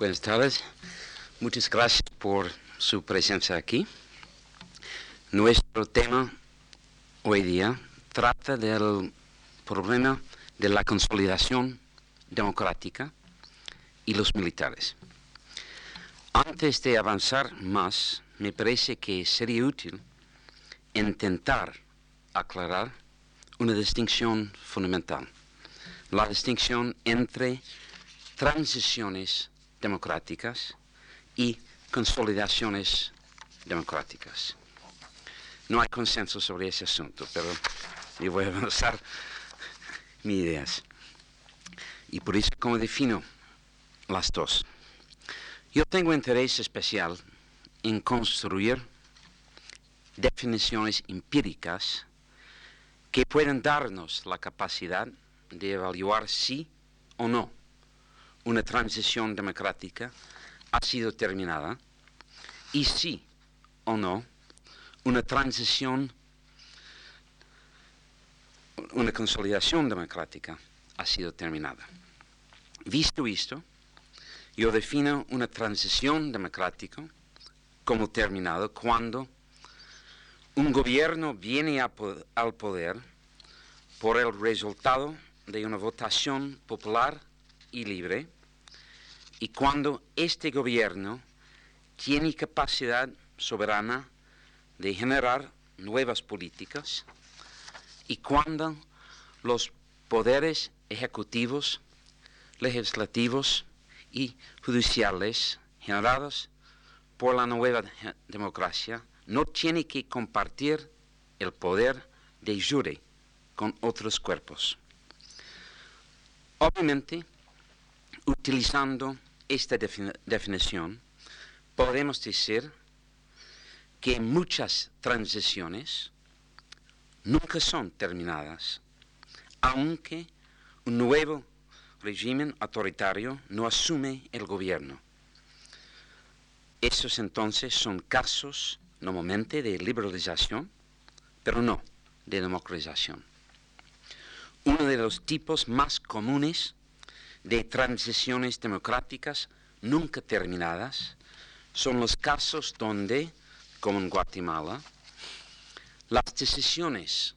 [0.00, 0.64] Buenas tardes.
[1.40, 3.86] Muchas gracias por su presencia aquí.
[5.30, 6.32] Nuestro tema
[7.22, 7.78] hoy día
[8.10, 9.12] trata del
[9.66, 10.18] problema
[10.56, 11.78] de la consolidación
[12.30, 13.12] democrática
[14.06, 14.96] y los militares.
[16.32, 20.00] Antes de avanzar más, me parece que sería útil
[20.94, 21.74] intentar
[22.32, 22.90] aclarar
[23.58, 25.28] una distinción fundamental,
[26.10, 27.60] la distinción entre
[28.36, 29.49] transiciones
[29.80, 30.76] democráticas
[31.36, 31.58] y
[31.90, 33.12] consolidaciones
[33.64, 34.56] democráticas.
[35.68, 37.46] No hay consenso sobre ese asunto, pero
[38.18, 38.98] yo voy a avanzar
[40.22, 40.82] mis ideas.
[42.10, 43.22] Y por eso, como defino
[44.08, 44.64] las dos?
[45.72, 47.16] Yo tengo interés especial
[47.82, 48.82] en construir
[50.16, 52.06] definiciones empíricas
[53.12, 55.08] que pueden darnos la capacidad
[55.50, 56.68] de evaluar si
[57.16, 57.50] o no
[58.44, 60.10] una transición democrática
[60.70, 61.78] ha sido terminada
[62.72, 63.22] y si
[63.84, 64.24] o no
[65.04, 66.12] una transición,
[68.92, 70.58] una consolidación democrática
[70.96, 71.86] ha sido terminada.
[72.84, 73.62] Visto esto,
[74.56, 77.02] yo defino una transición democrática
[77.84, 79.26] como terminado cuando
[80.54, 82.96] un gobierno viene al poder
[83.98, 87.20] por el resultado de una votación popular
[87.70, 88.28] y libre
[89.38, 91.20] y cuando este gobierno
[91.96, 94.08] tiene capacidad soberana
[94.78, 97.04] de generar nuevas políticas
[98.06, 98.76] y cuando
[99.42, 99.72] los
[100.08, 101.80] poderes ejecutivos,
[102.58, 103.64] legislativos
[104.12, 106.50] y judiciales generados
[107.16, 107.82] por la nueva
[108.28, 110.90] democracia no tienen que compartir
[111.38, 112.08] el poder
[112.40, 113.00] de jure
[113.54, 114.78] con otros cuerpos.
[116.58, 117.24] Obviamente,
[118.26, 119.16] utilizando
[119.48, 121.00] esta definición,
[121.74, 122.70] podemos decir
[124.00, 126.12] que muchas transiciones
[127.24, 128.80] nunca son terminadas,
[129.60, 130.26] aunque
[130.84, 131.44] un nuevo
[132.00, 135.00] régimen autoritario no asume el gobierno.
[136.80, 140.70] Estos entonces son casos normalmente de liberalización,
[141.42, 141.82] pero no
[142.24, 143.22] de democratización.
[144.64, 146.74] Uno de los tipos más comunes
[147.44, 149.48] de transiciones democráticas
[149.80, 151.16] nunca terminadas.
[151.72, 153.32] Son los casos donde,
[153.80, 154.80] como en Guatemala,
[156.08, 157.34] las decisiones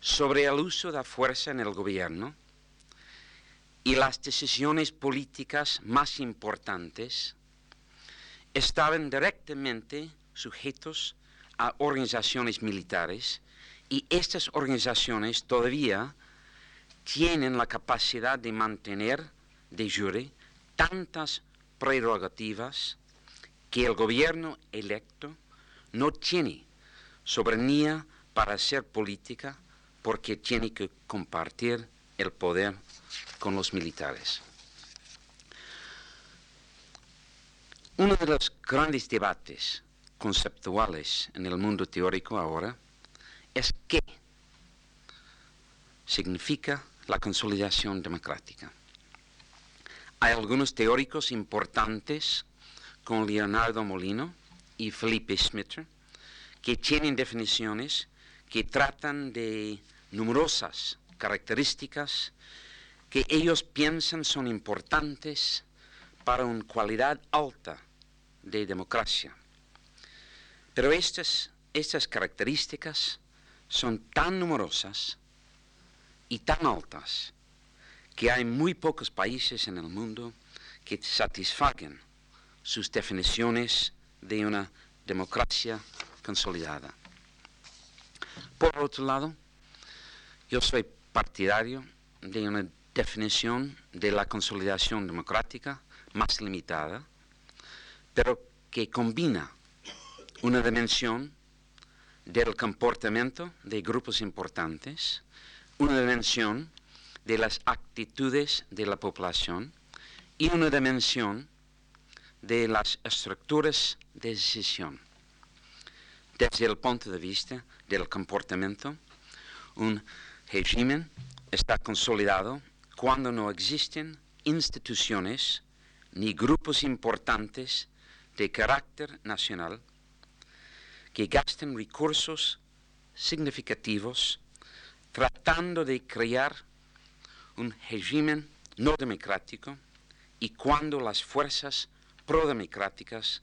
[0.00, 2.34] sobre el uso de la fuerza en el gobierno
[3.84, 7.34] y las decisiones políticas más importantes
[8.54, 11.16] estaban directamente sujetos
[11.58, 13.40] a organizaciones militares
[13.88, 16.14] y estas organizaciones todavía
[17.04, 19.30] tienen la capacidad de mantener
[19.70, 20.30] de jure
[20.76, 21.42] tantas
[21.78, 22.96] prerrogativas
[23.70, 25.34] que el gobierno electo
[25.92, 26.64] no tiene
[27.24, 29.56] soberanía para hacer política
[30.02, 32.74] porque tiene que compartir el poder
[33.38, 34.40] con los militares.
[37.96, 39.82] Uno de los grandes debates
[40.18, 42.76] conceptuales en el mundo teórico ahora
[43.54, 44.00] es qué
[46.06, 48.72] significa la consolidación democrática.
[50.20, 52.46] Hay algunos teóricos importantes,
[53.04, 54.32] como Leonardo Molino
[54.78, 55.84] y Felipe Schmitter,
[56.62, 58.08] que tienen definiciones
[58.48, 59.78] que tratan de
[60.10, 62.32] numerosas características
[63.10, 65.64] que ellos piensan son importantes
[66.24, 67.76] para una cualidad alta
[68.42, 69.36] de democracia.
[70.72, 73.20] Pero estas, estas características
[73.68, 75.18] son tan numerosas
[76.32, 77.34] y tan altas
[78.16, 80.32] que hay muy pocos países en el mundo
[80.82, 82.00] que satisfaguen
[82.62, 84.72] sus definiciones de una
[85.04, 85.78] democracia
[86.24, 86.94] consolidada.
[88.56, 89.34] Por otro lado,
[90.48, 91.84] yo soy partidario
[92.22, 95.82] de una definición de la consolidación democrática
[96.14, 97.04] más limitada,
[98.14, 98.40] pero
[98.70, 99.52] que combina
[100.40, 101.30] una dimensión
[102.24, 105.22] del comportamiento de grupos importantes
[105.82, 106.70] una dimensión
[107.24, 109.72] de las actitudes de la población
[110.38, 111.48] y una dimensión
[112.40, 115.00] de las estructuras de decisión.
[116.38, 118.96] Desde el punto de vista del comportamiento,
[119.74, 120.00] un
[120.52, 121.10] régimen
[121.50, 122.62] está consolidado
[122.96, 125.64] cuando no existen instituciones
[126.12, 127.88] ni grupos importantes
[128.36, 129.80] de carácter nacional
[131.12, 132.60] que gasten recursos
[133.14, 134.38] significativos
[135.12, 136.54] tratando de crear
[137.56, 138.48] un régimen
[138.78, 139.76] no democrático
[140.40, 141.88] y cuando las fuerzas
[142.26, 143.42] prodemocráticas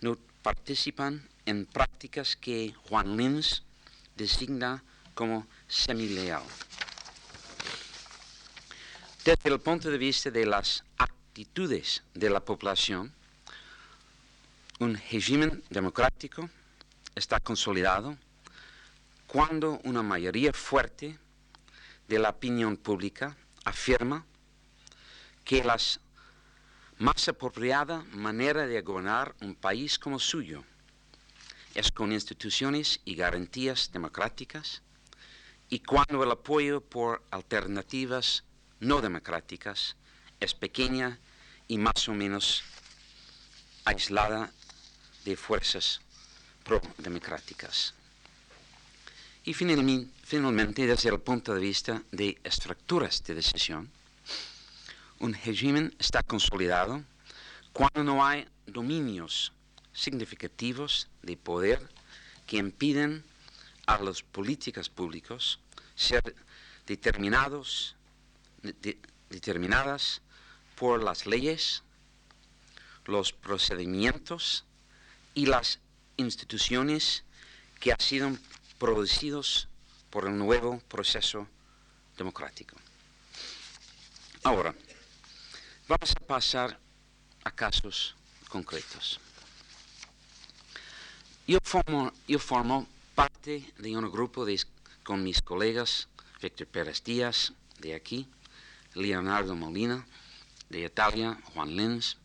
[0.00, 3.62] no participan en prácticas que Juan Lins
[4.16, 4.82] designa
[5.14, 6.42] como semileal.
[9.24, 13.12] Desde el punto de vista de las actitudes de la población,
[14.80, 16.50] un régimen democrático
[17.14, 18.18] está consolidado
[19.34, 21.18] cuando una mayoría fuerte
[22.06, 24.24] de la opinión pública afirma
[25.44, 25.76] que la
[26.98, 30.62] más apropiada manera de gobernar un país como suyo
[31.74, 34.82] es con instituciones y garantías democráticas
[35.68, 38.44] y cuando el apoyo por alternativas
[38.78, 39.96] no democráticas
[40.38, 41.18] es pequeña
[41.66, 42.62] y más o menos
[43.84, 44.52] aislada
[45.24, 46.00] de fuerzas
[46.62, 47.94] pro-democráticas.
[49.46, 53.90] Y finalmente, desde el punto de vista de estructuras de decisión,
[55.18, 57.04] un régimen está consolidado
[57.74, 59.52] cuando no hay dominios
[59.92, 61.86] significativos de poder
[62.46, 63.22] que impiden
[63.86, 65.58] a las políticas públicas
[65.94, 66.34] ser
[66.86, 67.96] determinados,
[69.28, 70.22] determinadas
[70.74, 71.82] por las leyes,
[73.04, 74.64] los procedimientos
[75.34, 75.80] y las
[76.16, 77.24] instituciones
[77.78, 78.30] que han sido
[78.78, 79.68] producidos
[80.10, 81.46] por el nuevo proceso
[82.16, 82.76] democrático.
[84.42, 84.74] Ahora,
[85.88, 86.78] vamos a pasar
[87.44, 88.14] a casos
[88.48, 89.20] concretos.
[91.46, 94.46] Yo formo, yo formo parte de un grupo
[95.02, 96.08] con mis colegas
[96.40, 98.28] Víctor Pérez Díaz, de aquí,
[98.94, 100.06] Leonardo Molina,
[100.68, 102.16] de Italia, Juan Lenz,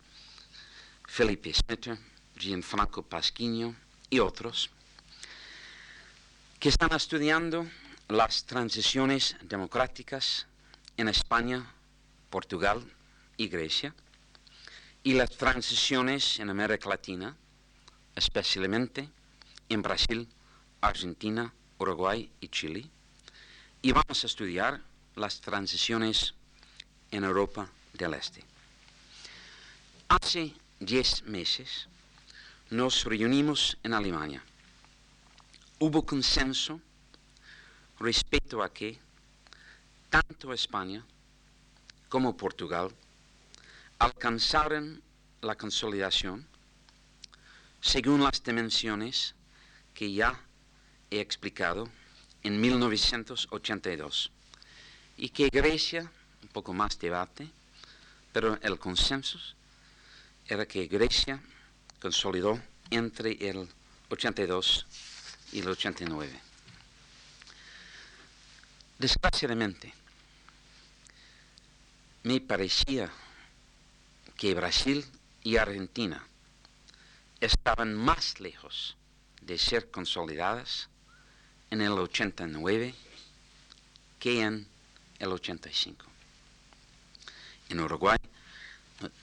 [1.08, 1.98] Felipe Smetter,
[2.38, 3.76] Gianfranco Pasquino
[4.10, 4.70] y otros,
[6.60, 7.66] que están estudiando
[8.10, 10.46] las transiciones democráticas
[10.98, 11.72] en España,
[12.30, 12.84] Portugal
[13.38, 13.96] y Grecia,
[15.02, 17.34] y las transiciones en América Latina,
[18.14, 19.10] especialmente
[19.70, 20.28] en Brasil,
[20.82, 22.86] Argentina, Uruguay y Chile,
[23.82, 24.82] y vamos a estudiar
[25.16, 26.34] las transiciones
[27.12, 28.44] en Europa del Este.
[30.10, 31.88] Hace diez meses
[32.70, 34.44] nos reunimos en Alemania
[35.80, 36.82] hubo consenso
[38.00, 39.00] respecto a que
[40.10, 41.06] tanto España
[42.10, 42.92] como Portugal
[44.00, 45.02] alcanzaron
[45.42, 46.46] la consolidación
[47.82, 49.36] según las dimensiones
[49.94, 50.40] que ya
[51.12, 51.90] he explicado
[52.44, 54.32] en 1982
[55.18, 56.12] y que Grecia,
[56.42, 57.50] un poco más debate,
[58.34, 59.40] pero el consenso
[60.46, 61.42] era que Grecia
[62.02, 62.60] consolidó
[62.90, 63.68] entre el
[64.10, 64.86] 82
[65.52, 66.40] y el 89.
[68.98, 69.94] Desgraciadamente,
[72.24, 73.10] me parecía
[74.38, 75.06] que Brasil
[75.44, 76.26] y Argentina
[77.40, 78.98] estaban más lejos
[79.42, 80.90] de ser consolidadas
[81.72, 82.94] en el 89
[84.20, 84.68] que en
[85.20, 86.06] el 85.
[87.70, 88.18] En Uruguay,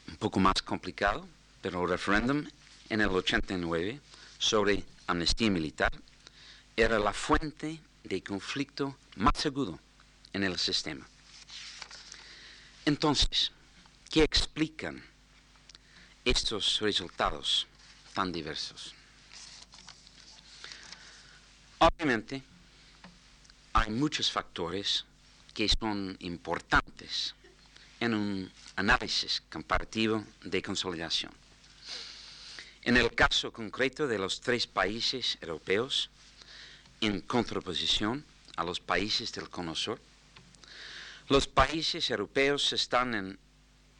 [0.09, 1.27] un poco más complicado,
[1.61, 2.47] pero el referéndum
[2.89, 4.01] en el 89
[4.39, 5.93] sobre amnistía militar
[6.77, 9.81] era la fuente de conflicto más agudo
[10.35, 11.09] en el sistema.
[12.85, 13.51] Entonces,
[14.11, 15.03] ¿qué explican
[16.23, 17.67] estos resultados
[18.13, 18.95] tan diversos?
[21.79, 22.43] Obviamente,
[23.73, 25.07] hay muchos factores
[25.55, 27.35] que son importantes
[28.01, 31.33] en un análisis comparativo de consolidación.
[32.83, 36.11] En el caso concreto de los tres países europeos,
[37.01, 38.25] en contraposición
[38.57, 40.01] a los países del Cono Sur.
[41.29, 43.39] Los países europeos están en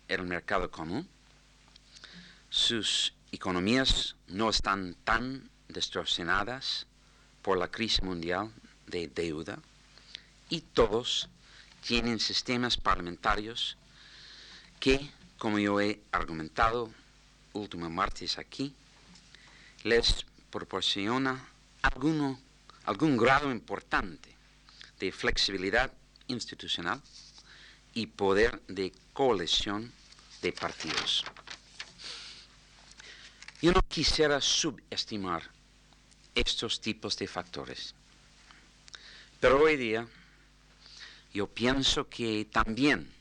[0.09, 1.09] el mercado común,
[2.49, 6.87] sus economías no están tan distorsionadas
[7.43, 8.53] por la crisis mundial
[8.87, 9.59] de deuda
[10.49, 11.29] y todos
[11.87, 13.77] tienen sistemas parlamentarios
[14.81, 16.91] que, como yo he argumentado
[17.53, 18.75] último martes aquí,
[19.83, 21.49] les proporciona
[21.83, 22.41] alguno
[22.87, 24.35] algún grado importante
[24.99, 25.93] de flexibilidad
[26.29, 27.03] institucional
[27.95, 29.93] y poder de coalición
[30.41, 31.25] de partidos.
[33.61, 35.43] Yo no quisiera subestimar
[36.35, 37.95] estos tipos de factores,
[39.41, 40.07] pero hoy día
[41.35, 43.13] yo pienso que también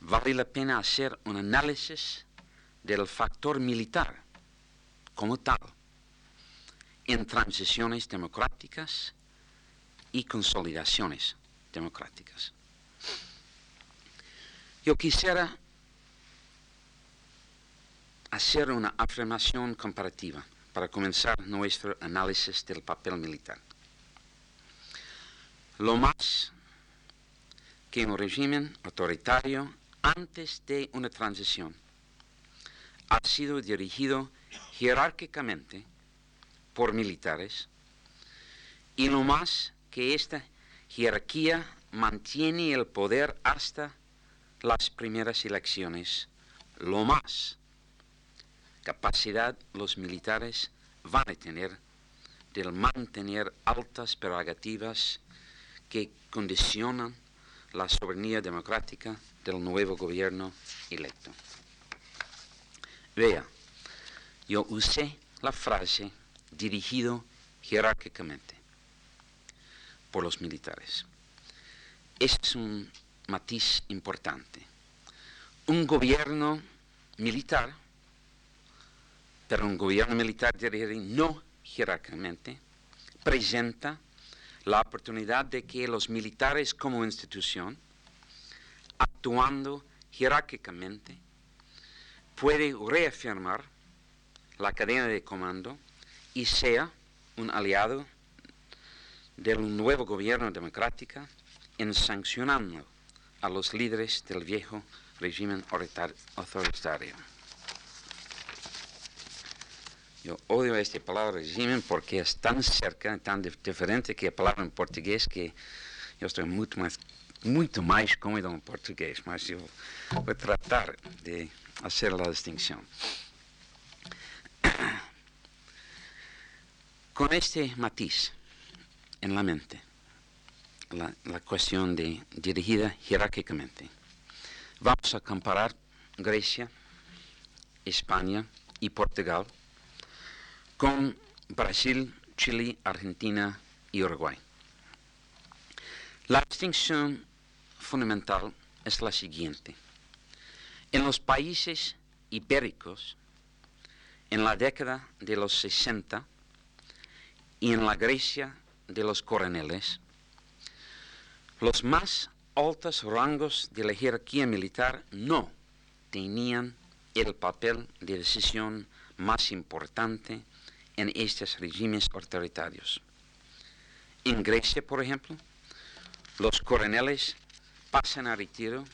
[0.00, 2.26] vale la pena hacer un análisis
[2.82, 4.22] del factor militar
[5.14, 5.58] como tal
[7.06, 9.12] en transiciones democráticas
[10.12, 11.36] y consolidaciones
[11.72, 12.52] democráticas.
[14.84, 15.56] Yo quisiera
[18.30, 23.58] hacer una afirmación comparativa para comenzar nuestro análisis del papel militar.
[25.78, 26.52] Lo más
[27.90, 31.74] que un régimen autoritario antes de una transición
[33.08, 34.30] ha sido dirigido
[34.72, 35.84] jerárquicamente
[36.74, 37.68] por militares
[38.96, 40.44] y lo más que esta
[40.88, 43.94] jerarquía mantiene el poder hasta
[44.60, 46.28] las primeras elecciones,
[46.78, 47.58] lo más
[48.82, 50.70] capacidad los militares
[51.04, 51.78] van a tener
[52.52, 55.20] de mantener altas prerrogativas
[55.88, 57.14] que condicionan
[57.72, 60.52] la soberanía democrática del nuevo gobierno
[60.90, 61.32] electo.
[63.16, 63.44] Vea,
[64.48, 66.10] yo usé la frase
[66.56, 67.24] dirigido
[67.62, 68.54] jerárquicamente
[70.10, 71.06] por los militares.
[72.18, 72.90] Este es un
[73.28, 74.64] matiz importante.
[75.66, 76.62] Un gobierno
[77.18, 77.74] militar,
[79.48, 82.58] pero un gobierno militar dirigido no jerárquicamente,
[83.22, 83.98] presenta
[84.64, 87.76] la oportunidad de que los militares como institución,
[88.98, 91.18] actuando jerárquicamente,
[92.34, 93.64] puede reafirmar
[94.58, 95.78] la cadena de comando
[96.34, 96.90] y sea
[97.36, 98.04] un aliado
[99.36, 101.20] del nuevo gobierno democrático
[101.78, 102.84] en sancionando
[103.40, 104.82] a los líderes del viejo
[105.20, 105.64] régimen
[106.36, 107.14] autoritario.
[110.24, 114.70] Yo odio esta palabra régimen porque es tan cerca, tan diferente que la palabra en
[114.70, 115.52] portugués que
[116.20, 116.98] yo estoy mucho más,
[117.42, 119.58] mucho más cómodo en portugués, pero yo
[120.12, 121.48] voy a tratar de
[121.82, 122.80] hacer la distinción.
[127.14, 128.32] Con este matiz
[129.20, 129.80] en la mente,
[130.90, 133.88] la, cuestión de dirigida jerárquicamente,
[134.80, 135.76] vamos a comparar
[136.16, 136.68] Grecia,
[137.84, 138.44] España
[138.80, 139.46] y Portugal
[140.76, 141.16] con
[141.50, 143.60] Brasil, Chile, Argentina
[143.92, 144.36] y Uruguay.
[146.26, 147.24] La distinción
[147.78, 148.52] fundamental
[148.84, 149.76] es la siguiente.
[150.90, 151.94] En los países
[152.30, 153.16] ibéricos,
[154.30, 156.26] en la década de los 60
[157.64, 158.54] y en la Grecia
[158.88, 159.98] de los coroneles,
[161.60, 165.50] los más altos rangos de la jerarquía militar no
[166.10, 166.76] tenían
[167.14, 170.42] el papel de decisión más importante
[170.96, 173.00] en estos regímenes autoritarios.
[174.24, 175.34] En Grecia, por ejemplo,
[176.40, 177.34] los coroneles
[177.90, 178.84] pasan a retiro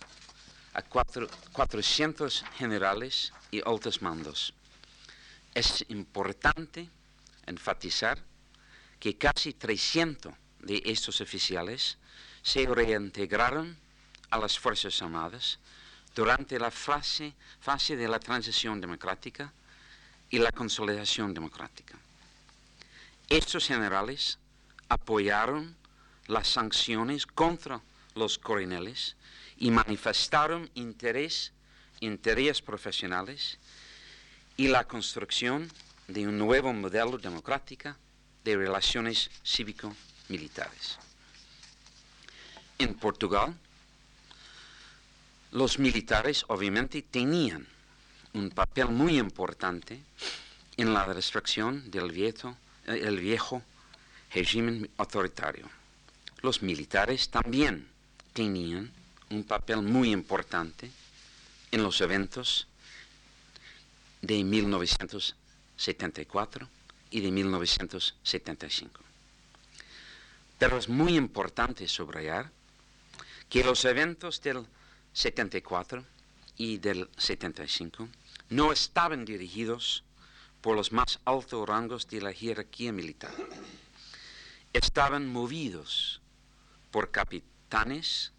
[0.74, 4.54] a 400 generales y altos mandos.
[5.56, 6.88] Es importante
[7.46, 8.29] enfatizar
[9.00, 11.96] que casi 300 de estos oficiales
[12.42, 13.76] se reintegraron
[14.30, 15.58] a las Fuerzas Armadas
[16.14, 19.52] durante la fase, fase de la transición democrática
[20.28, 21.98] y la consolidación democrática.
[23.28, 24.38] Estos generales
[24.88, 25.74] apoyaron
[26.26, 27.80] las sanciones contra
[28.14, 29.16] los coroneles
[29.56, 31.52] y manifestaron interés
[32.00, 32.18] en
[32.64, 33.58] profesionales
[34.56, 35.70] y la construcción
[36.08, 37.94] de un nuevo modelo democrático
[38.44, 40.98] de relaciones cívico-militares.
[42.78, 43.54] En Portugal,
[45.52, 47.66] los militares obviamente tenían
[48.32, 50.00] un papel muy importante
[50.76, 52.56] en la destrucción del viejo,
[52.86, 53.62] eh, viejo
[54.32, 55.68] régimen autoritario.
[56.42, 57.88] Los militares también
[58.32, 58.92] tenían
[59.28, 60.90] un papel muy importante
[61.70, 62.66] en los eventos
[64.22, 66.66] de 1974
[67.10, 69.00] y de 1975.
[70.58, 72.50] Pero es muy importante subrayar
[73.48, 74.64] que los eventos del
[75.12, 76.04] 74
[76.56, 78.08] y del 75
[78.50, 80.04] no estaban dirigidos
[80.60, 83.32] por los más altos rangos de la jerarquía militar.
[84.72, 86.20] Estaban movidos
[86.90, 88.32] por capitanes,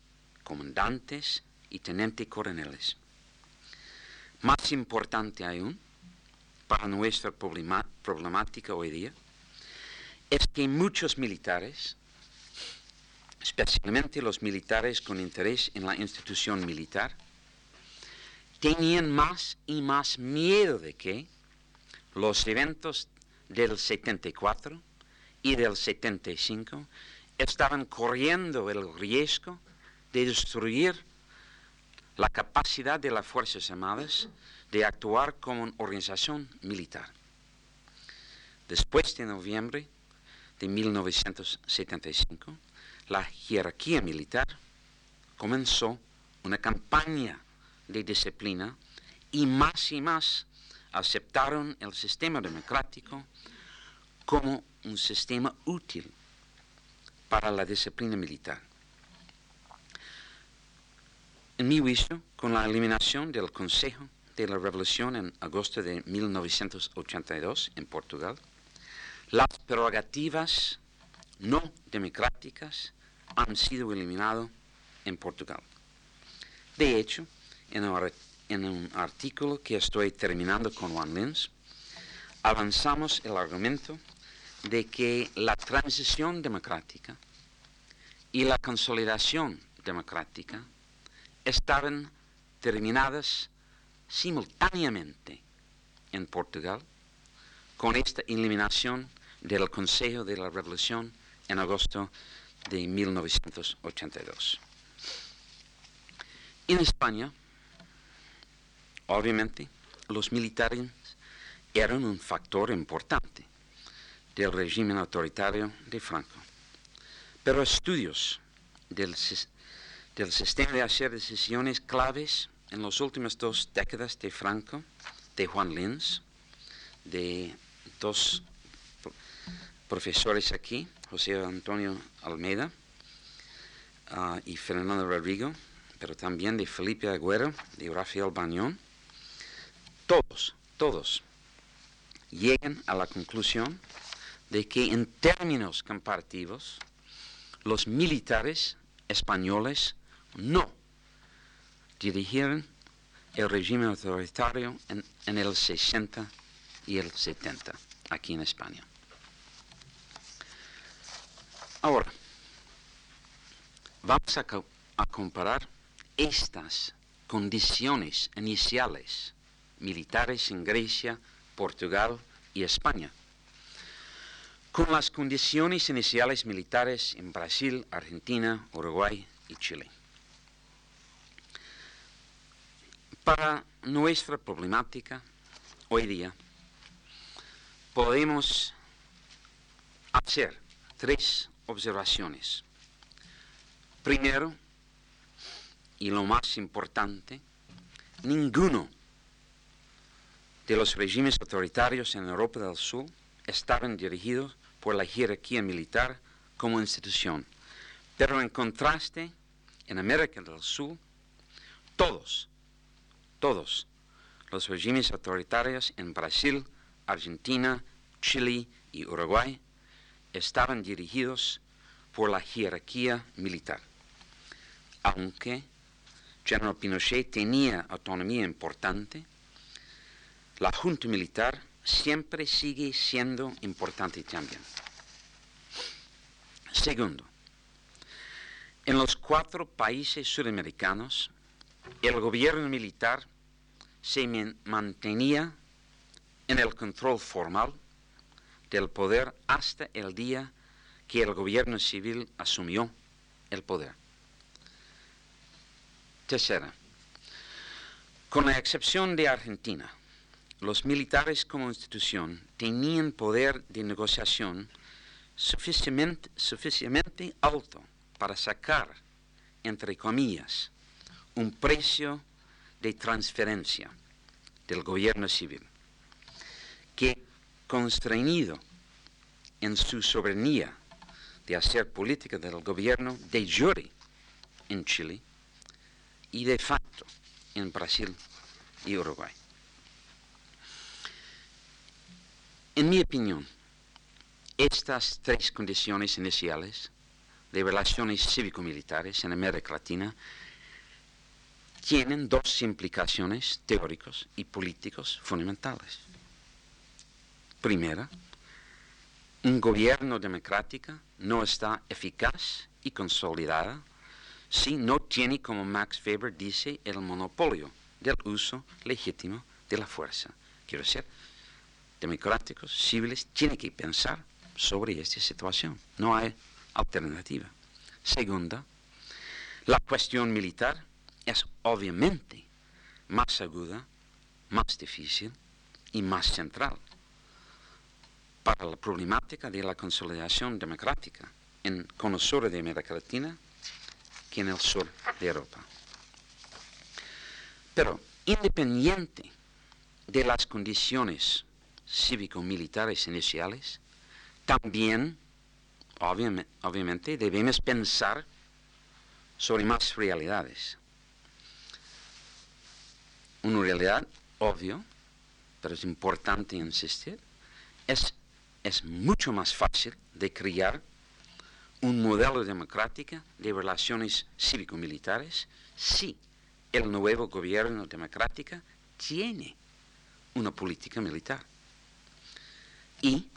[0.43, 2.97] comandantes y tenientes coroneles.
[4.41, 5.79] Más importante aún,
[6.71, 9.13] para nuestra problemática hoy día,
[10.29, 11.97] es que muchos militares,
[13.41, 17.13] especialmente los militares con interés en la institución militar,
[18.61, 21.27] tenían más y más miedo de que
[22.15, 23.09] los eventos
[23.49, 24.81] del 74
[25.41, 26.87] y del 75
[27.37, 29.59] estaban corriendo el riesgo
[30.13, 31.03] de destruir
[32.15, 34.29] la capacidad de las Fuerzas Armadas
[34.71, 37.11] de actuar como una organización militar.
[38.67, 39.87] Después de noviembre
[40.59, 42.57] de 1975,
[43.09, 44.47] la jerarquía militar
[45.35, 45.99] comenzó
[46.43, 47.39] una campaña
[47.87, 48.75] de disciplina
[49.31, 50.45] y más y más
[50.93, 53.25] aceptaron el sistema democrático
[54.25, 56.09] como un sistema útil
[57.27, 58.61] para la disciplina militar.
[61.57, 64.07] En mi juicio, con la eliminación del Consejo
[64.41, 68.35] de la Revolución en agosto de 1982 en Portugal,
[69.29, 70.79] las prerrogativas
[71.39, 72.93] no democráticas
[73.35, 74.49] han sido eliminadas
[75.05, 75.61] en Portugal.
[76.75, 77.27] De hecho,
[77.69, 77.85] en
[78.65, 81.51] un, artículo que estoy terminando con Juan Lins,
[82.43, 83.99] avanzamos el argumento
[84.63, 87.15] de que la transición democrática
[88.31, 90.63] y la consolidación democrática
[91.45, 92.09] estaban
[92.59, 93.51] terminadas
[94.11, 95.41] simultáneamente
[96.11, 96.81] en Portugal
[97.77, 101.13] con esta eliminación del Consejo de la Revolución
[101.47, 102.11] en agosto
[102.69, 104.59] de 1982.
[106.67, 107.31] En España,
[109.07, 109.67] obviamente,
[110.09, 110.89] los militares
[111.73, 113.45] eran un factor importante
[114.35, 116.35] del régimen autoritario de Franco,
[117.43, 118.41] pero estudios
[118.89, 124.83] del, sistema de hacer decisiones claves en las últimas dos décadas de Franco,
[125.35, 126.21] de Juan Lins,
[127.03, 127.53] de
[127.99, 128.43] dos
[129.87, 132.71] profesores aquí, José Antonio Almeida
[134.09, 135.53] ah, y Fernando Rodrigo,
[135.99, 138.79] pero también de Felipe Agüero, de Rafael Bañón,
[140.07, 141.23] todos, todos
[142.31, 143.79] llegan a la conclusión
[144.49, 146.79] de que en términos comparativos,
[147.63, 148.77] los militares
[149.09, 149.95] españoles
[150.35, 150.80] no
[152.01, 152.65] dirigieron
[153.35, 156.25] el régimen autoritario en, el 60
[156.87, 157.73] y el 70
[158.09, 158.83] aquí en España.
[161.81, 162.11] Ahora,
[164.03, 164.45] vamos a,
[165.05, 165.67] comparar
[166.17, 166.93] estas
[167.27, 169.33] condiciones iniciales
[169.79, 171.19] militares en Grecia,
[171.55, 172.19] Portugal
[172.53, 173.11] y España
[174.71, 179.89] con las condiciones iniciales militares en Brasil, Argentina, Uruguay y Chile.
[183.23, 185.21] Para nuestra problemática
[185.89, 186.33] hoy día
[187.93, 188.73] podemos
[190.11, 190.57] hacer
[190.97, 192.63] tres observaciones.
[194.03, 194.55] Primero,
[195.99, 197.39] y lo más importante,
[198.23, 198.89] ninguno
[200.67, 203.05] de los regímenes autoritarios en Europa del Sur
[203.45, 206.19] estaban dirigidos por la jerarquía militar
[206.57, 207.45] como institución.
[208.17, 209.31] Pero en contraste,
[209.85, 210.97] en América del Sur,
[211.95, 212.47] todos,
[213.41, 213.87] todos
[214.51, 216.63] los regímenes autoritarios en Brasil,
[217.07, 217.83] Argentina,
[218.21, 219.59] Chile y Uruguay
[220.31, 221.59] estaban dirigidos
[222.13, 223.81] por la jerarquía militar.
[225.03, 225.63] Aunque
[226.45, 229.25] General Pinochet tenía autonomía importante,
[230.59, 234.61] la Junta Militar siempre sigue siendo importante también.
[236.71, 237.25] Segundo,
[238.85, 241.31] en los cuatro países sudamericanos,
[242.01, 243.27] el gobierno militar
[244.01, 244.27] se
[244.65, 245.53] mantenía
[246.47, 247.73] en el control formal
[248.69, 250.51] del poder hasta el día
[251.07, 252.89] que el gobierno civil asumió
[253.49, 253.93] el poder.
[256.25, 256.73] Tercera,
[258.29, 259.93] con la excepción de Argentina,
[260.61, 264.69] los militares como institución tenían poder de negociación
[265.35, 267.83] suficientemente, suficientemente alto
[268.17, 268.87] para sacar,
[269.63, 270.71] entre comillas,
[271.35, 272.21] un precio
[272.81, 273.89] de transferencia
[274.67, 275.61] del gobierno civil,
[276.95, 277.17] que
[277.67, 278.59] constreñido
[279.61, 280.73] en su soberanía
[281.45, 283.89] de hacer política del gobierno de jure
[284.69, 285.21] en Chile
[286.31, 287.05] y de facto
[287.55, 288.15] en Brasil
[288.85, 289.31] y Uruguay.
[292.75, 293.45] En mi opinión,
[294.57, 296.89] estas tres condiciones iniciales
[297.51, 300.15] de relaciones cívico-militares en América Latina
[301.85, 305.99] tienen dos implicaciones teóricas y políticas fundamentales.
[307.59, 308.09] Primera,
[309.43, 313.81] un gobierno democrático no está eficaz y consolidada
[314.49, 320.29] si no tiene, como Max Weber dice, el monopolio del uso legítimo de la fuerza.
[320.67, 321.05] Quiero decir,
[321.99, 324.21] democráticos, civiles, tienen que pensar
[324.55, 325.79] sobre esta situación.
[325.97, 326.33] No hay
[326.73, 327.49] alternativa.
[328.03, 328.63] Segunda,
[329.65, 330.83] la cuestión militar
[331.25, 332.45] es obviamente
[333.07, 333.85] más aguda,
[334.49, 335.31] más difícil
[335.91, 336.77] y más central
[338.43, 341.31] para la problemática de la consolidación democrática
[341.63, 343.37] en con el sur de América Latina
[344.29, 344.87] que en el sur
[345.19, 345.59] de Europa.
[347.73, 349.31] Pero independiente
[350.07, 351.45] de las condiciones
[351.87, 353.79] cívico-militares iniciales,
[354.45, 355.17] también,
[355.99, 358.25] obviamente, debemos pensar
[359.37, 360.77] sobre más realidades.
[363.43, 364.07] Una realidad
[364.39, 364.83] obvio,
[365.61, 367.19] pero es importante insistir,
[367.87, 368.13] es,
[368.63, 370.81] es mucho más fácil de crear
[371.81, 376.15] un modelo democrático de relaciones cívico-militares si
[376.71, 378.55] el nuevo gobierno democrático
[378.97, 379.55] tiene
[380.35, 381.43] una política militar.
[383.01, 383.27] Y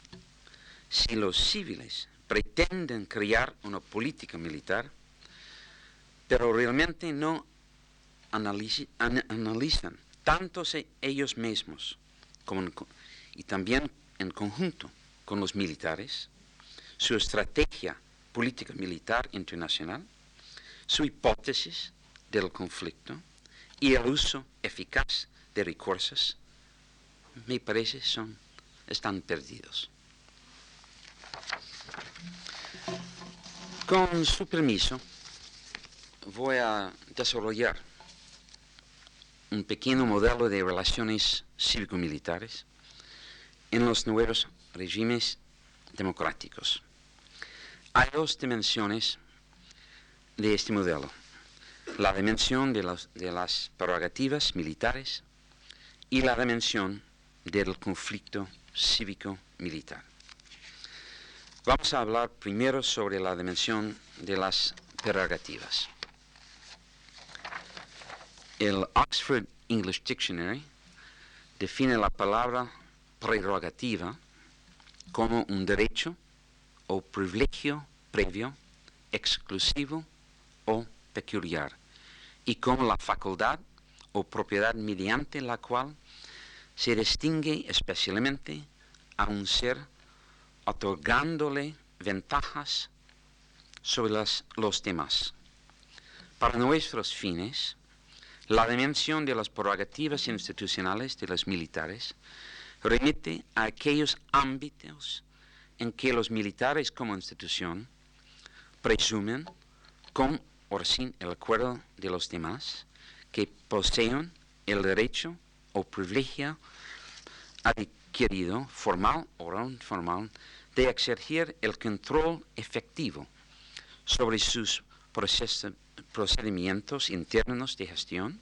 [0.89, 4.89] si los civiles pretenden crear una política militar,
[6.27, 7.45] pero realmente no
[8.31, 10.63] analizan tanto
[11.01, 11.97] ellos mismos
[12.45, 12.69] como
[13.35, 14.89] y también en conjunto
[15.25, 16.29] con los militares,
[16.97, 17.97] su estrategia
[18.31, 20.03] política militar internacional,
[20.85, 21.91] su hipótesis
[22.31, 23.19] del conflicto
[23.79, 26.37] y el uso eficaz de recursos,
[27.47, 28.37] me parece son,
[28.87, 29.89] están perdidos.
[33.85, 34.99] Con su permiso,
[36.33, 37.77] voy a desarrollar
[39.51, 42.65] un pequeño modelo de relaciones cívico-militares
[43.71, 45.37] en los nuevos regímenes
[45.93, 46.81] democráticos.
[47.93, 49.17] Hay dos dimensiones
[50.37, 51.09] de este modelo.
[51.97, 55.23] La dimensión de, las prerrogativas militares
[56.09, 57.01] y la dimensión
[57.45, 60.03] del conflicto cívico-militar.
[61.65, 65.89] Vamos a hablar primero sobre la dimensión de las prerrogativas.
[68.57, 70.63] El Oxford English Dictionary
[71.59, 72.71] define la palabra
[73.19, 74.15] prerrogativa
[75.11, 76.15] como un derecho
[76.87, 78.55] o privilegio previo,
[79.11, 80.05] exclusivo
[80.63, 81.75] o peculiar,
[82.45, 83.59] y como la facultad
[84.13, 85.93] o propiedad mediante la cual
[86.77, 88.63] se distingue especialmente
[89.17, 89.77] a un ser
[90.63, 92.89] otorgándole ventajas
[93.81, 94.13] sobre
[94.55, 95.33] los demás.
[96.39, 97.75] Para nuestros fines,
[98.47, 102.15] la dimensión de las prerrogativas institucionales de los militares
[102.83, 105.23] remite a aquellos ámbitos
[105.79, 107.87] en que los militares como institución
[108.81, 109.45] presumen,
[110.13, 112.85] con o sin el acuerdo de los demás,
[113.31, 114.31] que poseen
[114.67, 115.35] el derecho
[115.73, 116.57] o privilegio
[117.63, 120.29] adquirido, formal o informal,
[120.75, 123.27] de ejercer el control efectivo
[124.05, 125.73] sobre sus procesos
[126.11, 128.39] procedimientos internos de gestión,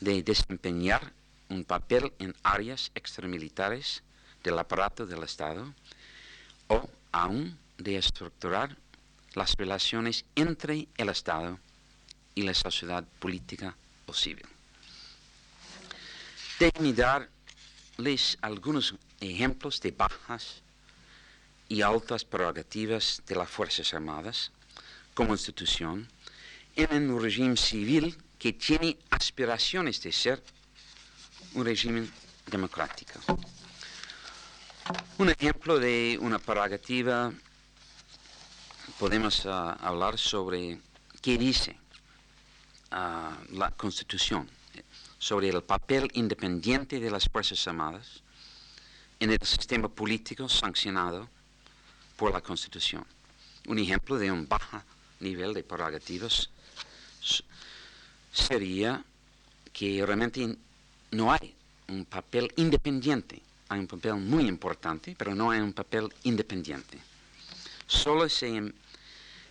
[0.00, 1.12] de desempeñar
[1.48, 4.02] un papel en áreas extramilitares
[4.42, 5.72] del aparato del Estado
[6.68, 8.76] o aún de estructurar
[9.34, 11.58] las relaciones entre el Estado
[12.34, 14.46] y la sociedad política o civil.
[16.58, 20.62] Déjenme darles algunos ejemplos de bajas
[21.68, 24.52] y altas prerrogativas de las Fuerzas Armadas
[25.14, 26.08] como institución
[26.76, 30.42] en un régimen civil que tiene aspiraciones de ser
[31.54, 32.10] un régimen
[32.46, 33.18] democrático.
[35.18, 37.32] Un ejemplo de una prerrogativa,
[38.98, 40.78] podemos ah, hablar sobre
[41.22, 41.76] qué dice
[42.90, 44.48] ah, la Constitución,
[45.18, 48.22] sobre el papel independiente de las Fuerzas Armadas
[49.18, 51.28] en el sistema político sancionado
[52.16, 53.04] por la Constitución.
[53.66, 54.82] Un ejemplo de un bajo
[55.20, 56.50] nivel de prerrogativas
[58.32, 59.02] sería
[59.72, 60.56] que realmente
[61.12, 61.54] no hay
[61.88, 63.42] un papel independiente.
[63.68, 66.98] Hay un papel muy importante, pero no hay un papel independiente.
[67.86, 68.72] Solo se em,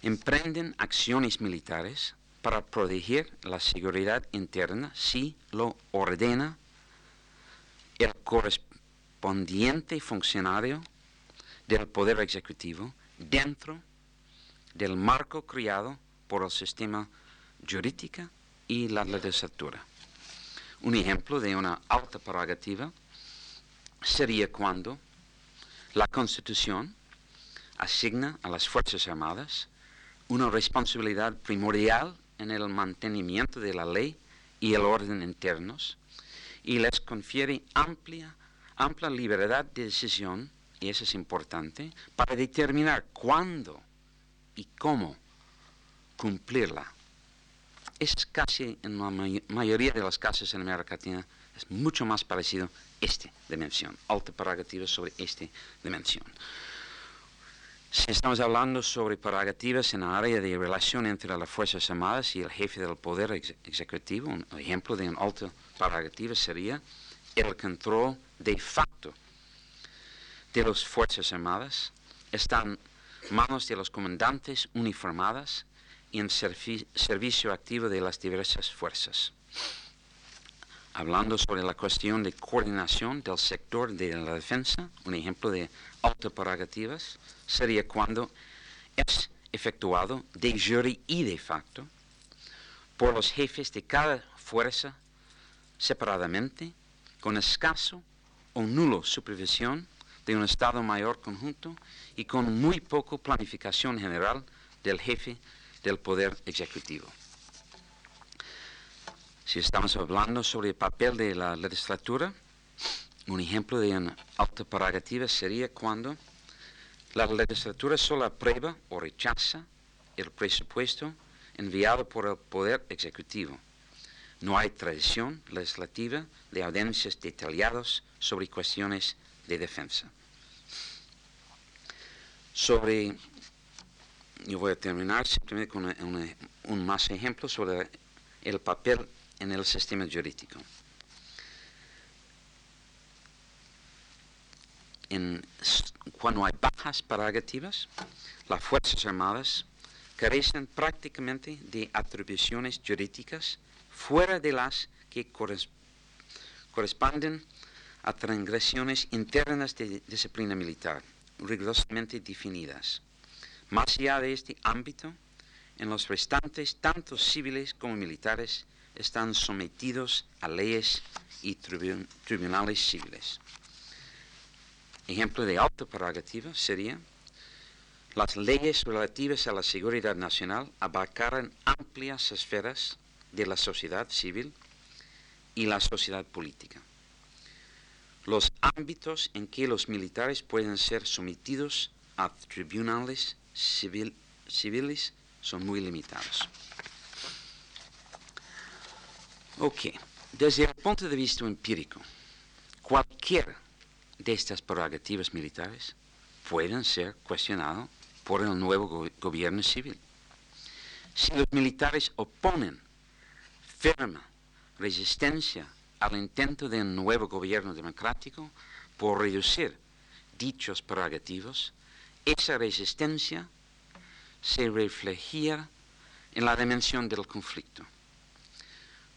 [0.01, 6.57] emprenden acciones militares para proteger la seguridad interna si lo ordena
[7.97, 10.81] el correspondiente funcionario
[11.67, 13.81] del Poder Ejecutivo dentro
[14.75, 17.07] del marco creado por el sistema
[17.67, 18.29] jurídica
[18.67, 19.83] y la legislatura.
[20.81, 22.91] Un ejemplo de una alta prerrogativa
[24.03, 24.99] sería cuando
[25.93, 26.93] la Constitución
[27.77, 29.67] asigna a las Fuerzas Armadas
[30.27, 34.17] una responsabilidad primordial en el mantenimiento de la ley
[34.59, 35.97] y el orden internos
[36.63, 38.35] y les confiere amplia,
[38.75, 43.81] amplia libertad de decisión, y eso es importante, para determinar cuándo
[44.55, 45.15] y cómo
[46.17, 46.91] cumplirla
[47.99, 49.09] es casi en la
[49.47, 54.85] mayoría de los casos en América Latina, es mucho más parecido esta dimensión, alta prerrogativa
[54.85, 55.45] sobre esta
[55.83, 56.25] dimensión.
[57.91, 62.41] Si estamos hablando sobre prerrogativas en la área de relación entre las Fuerzas Armadas y
[62.41, 66.81] el jefe del Poder Ejecutivo, un ejemplo de una alta prerrogativa sería
[67.35, 69.13] el control de facto
[70.53, 71.93] de las Fuerzas Armadas
[72.31, 72.77] está en
[73.31, 75.65] manos de los comandantes uniformadas
[76.11, 79.33] y en servicio activo de las diversas fuerzas.
[80.93, 85.69] Hablando sobre la cuestión de coordinación del sector de la defensa, un ejemplo de
[86.01, 88.31] autoprerrogativas sería cuando
[88.95, 91.85] es efectuado de jure y de facto
[92.97, 94.95] por los jefes de cada fuerza
[95.77, 96.73] separadamente,
[97.19, 98.01] con escaso
[98.53, 99.87] o nulo supervisión
[100.25, 101.75] de un Estado Mayor conjunto
[102.15, 104.43] y con muy poco planificación general
[104.83, 105.37] del jefe
[105.83, 107.07] del Poder Ejecutivo.
[109.45, 112.33] Si estamos hablando sobre el papel de la legislatura,
[113.27, 116.17] un ejemplo de una alta prerrogativa sería cuando
[117.13, 119.63] la legislatura solo aprueba o rechaza
[120.17, 121.13] el presupuesto
[121.55, 123.57] enviado por el Poder Ejecutivo.
[124.41, 129.15] No hay tradición legislativa de audiencias detalladas sobre cuestiones
[129.47, 130.09] de defensa.
[132.53, 133.15] Sobre,
[134.45, 135.93] yo voy a terminar simplemente con
[136.63, 137.89] un más ejemplo sobre
[138.41, 139.07] el papel
[139.39, 140.59] en el sistema jurídico.
[146.19, 147.87] cuando hay bajas prerrogativas,
[148.49, 149.65] las Fuerzas Armadas
[150.15, 153.59] carecen prácticamente de atribuciones jurídicas
[153.91, 155.27] fuera de las que
[156.71, 157.45] corresponden
[158.05, 161.01] a transgresiones internas de disciplina militar,
[161.39, 163.01] rigurosamente definidas.
[163.71, 165.11] Más allá de este ámbito,
[165.79, 171.01] en los restantes, tanto civiles como militares, están sometidos a leyes
[171.41, 173.39] y tribunales civiles.
[175.07, 176.99] Ejemplo de alta prerrogativa sería
[178.13, 182.97] las leyes relativas a la seguridad nacional abarcaran amplias esferas
[183.31, 184.53] de la sociedad civil
[185.55, 186.84] y la sociedad política.
[188.25, 196.49] Los ámbitos en que los militares pueden ser sometidos a tribunales civiles son muy limitados.
[199.59, 199.93] Ok,
[200.33, 202.01] desde el punto de vista empírico,
[202.81, 203.55] cualquier
[204.17, 205.95] de estas prerrogativas militares
[206.49, 207.87] pueden ser cuestionadas
[208.23, 209.99] por el nuevo gobierno civil.
[211.13, 212.81] Si los militares oponen
[213.77, 214.19] firme
[214.79, 215.67] resistencia
[215.99, 218.49] al intento de un nuevo gobierno democrático
[218.97, 219.75] por reducir
[220.37, 221.73] dichos prerrogativos,
[222.25, 223.47] esa resistencia
[224.41, 225.67] se reflejaría
[226.33, 227.85] en la dimensión del conflicto.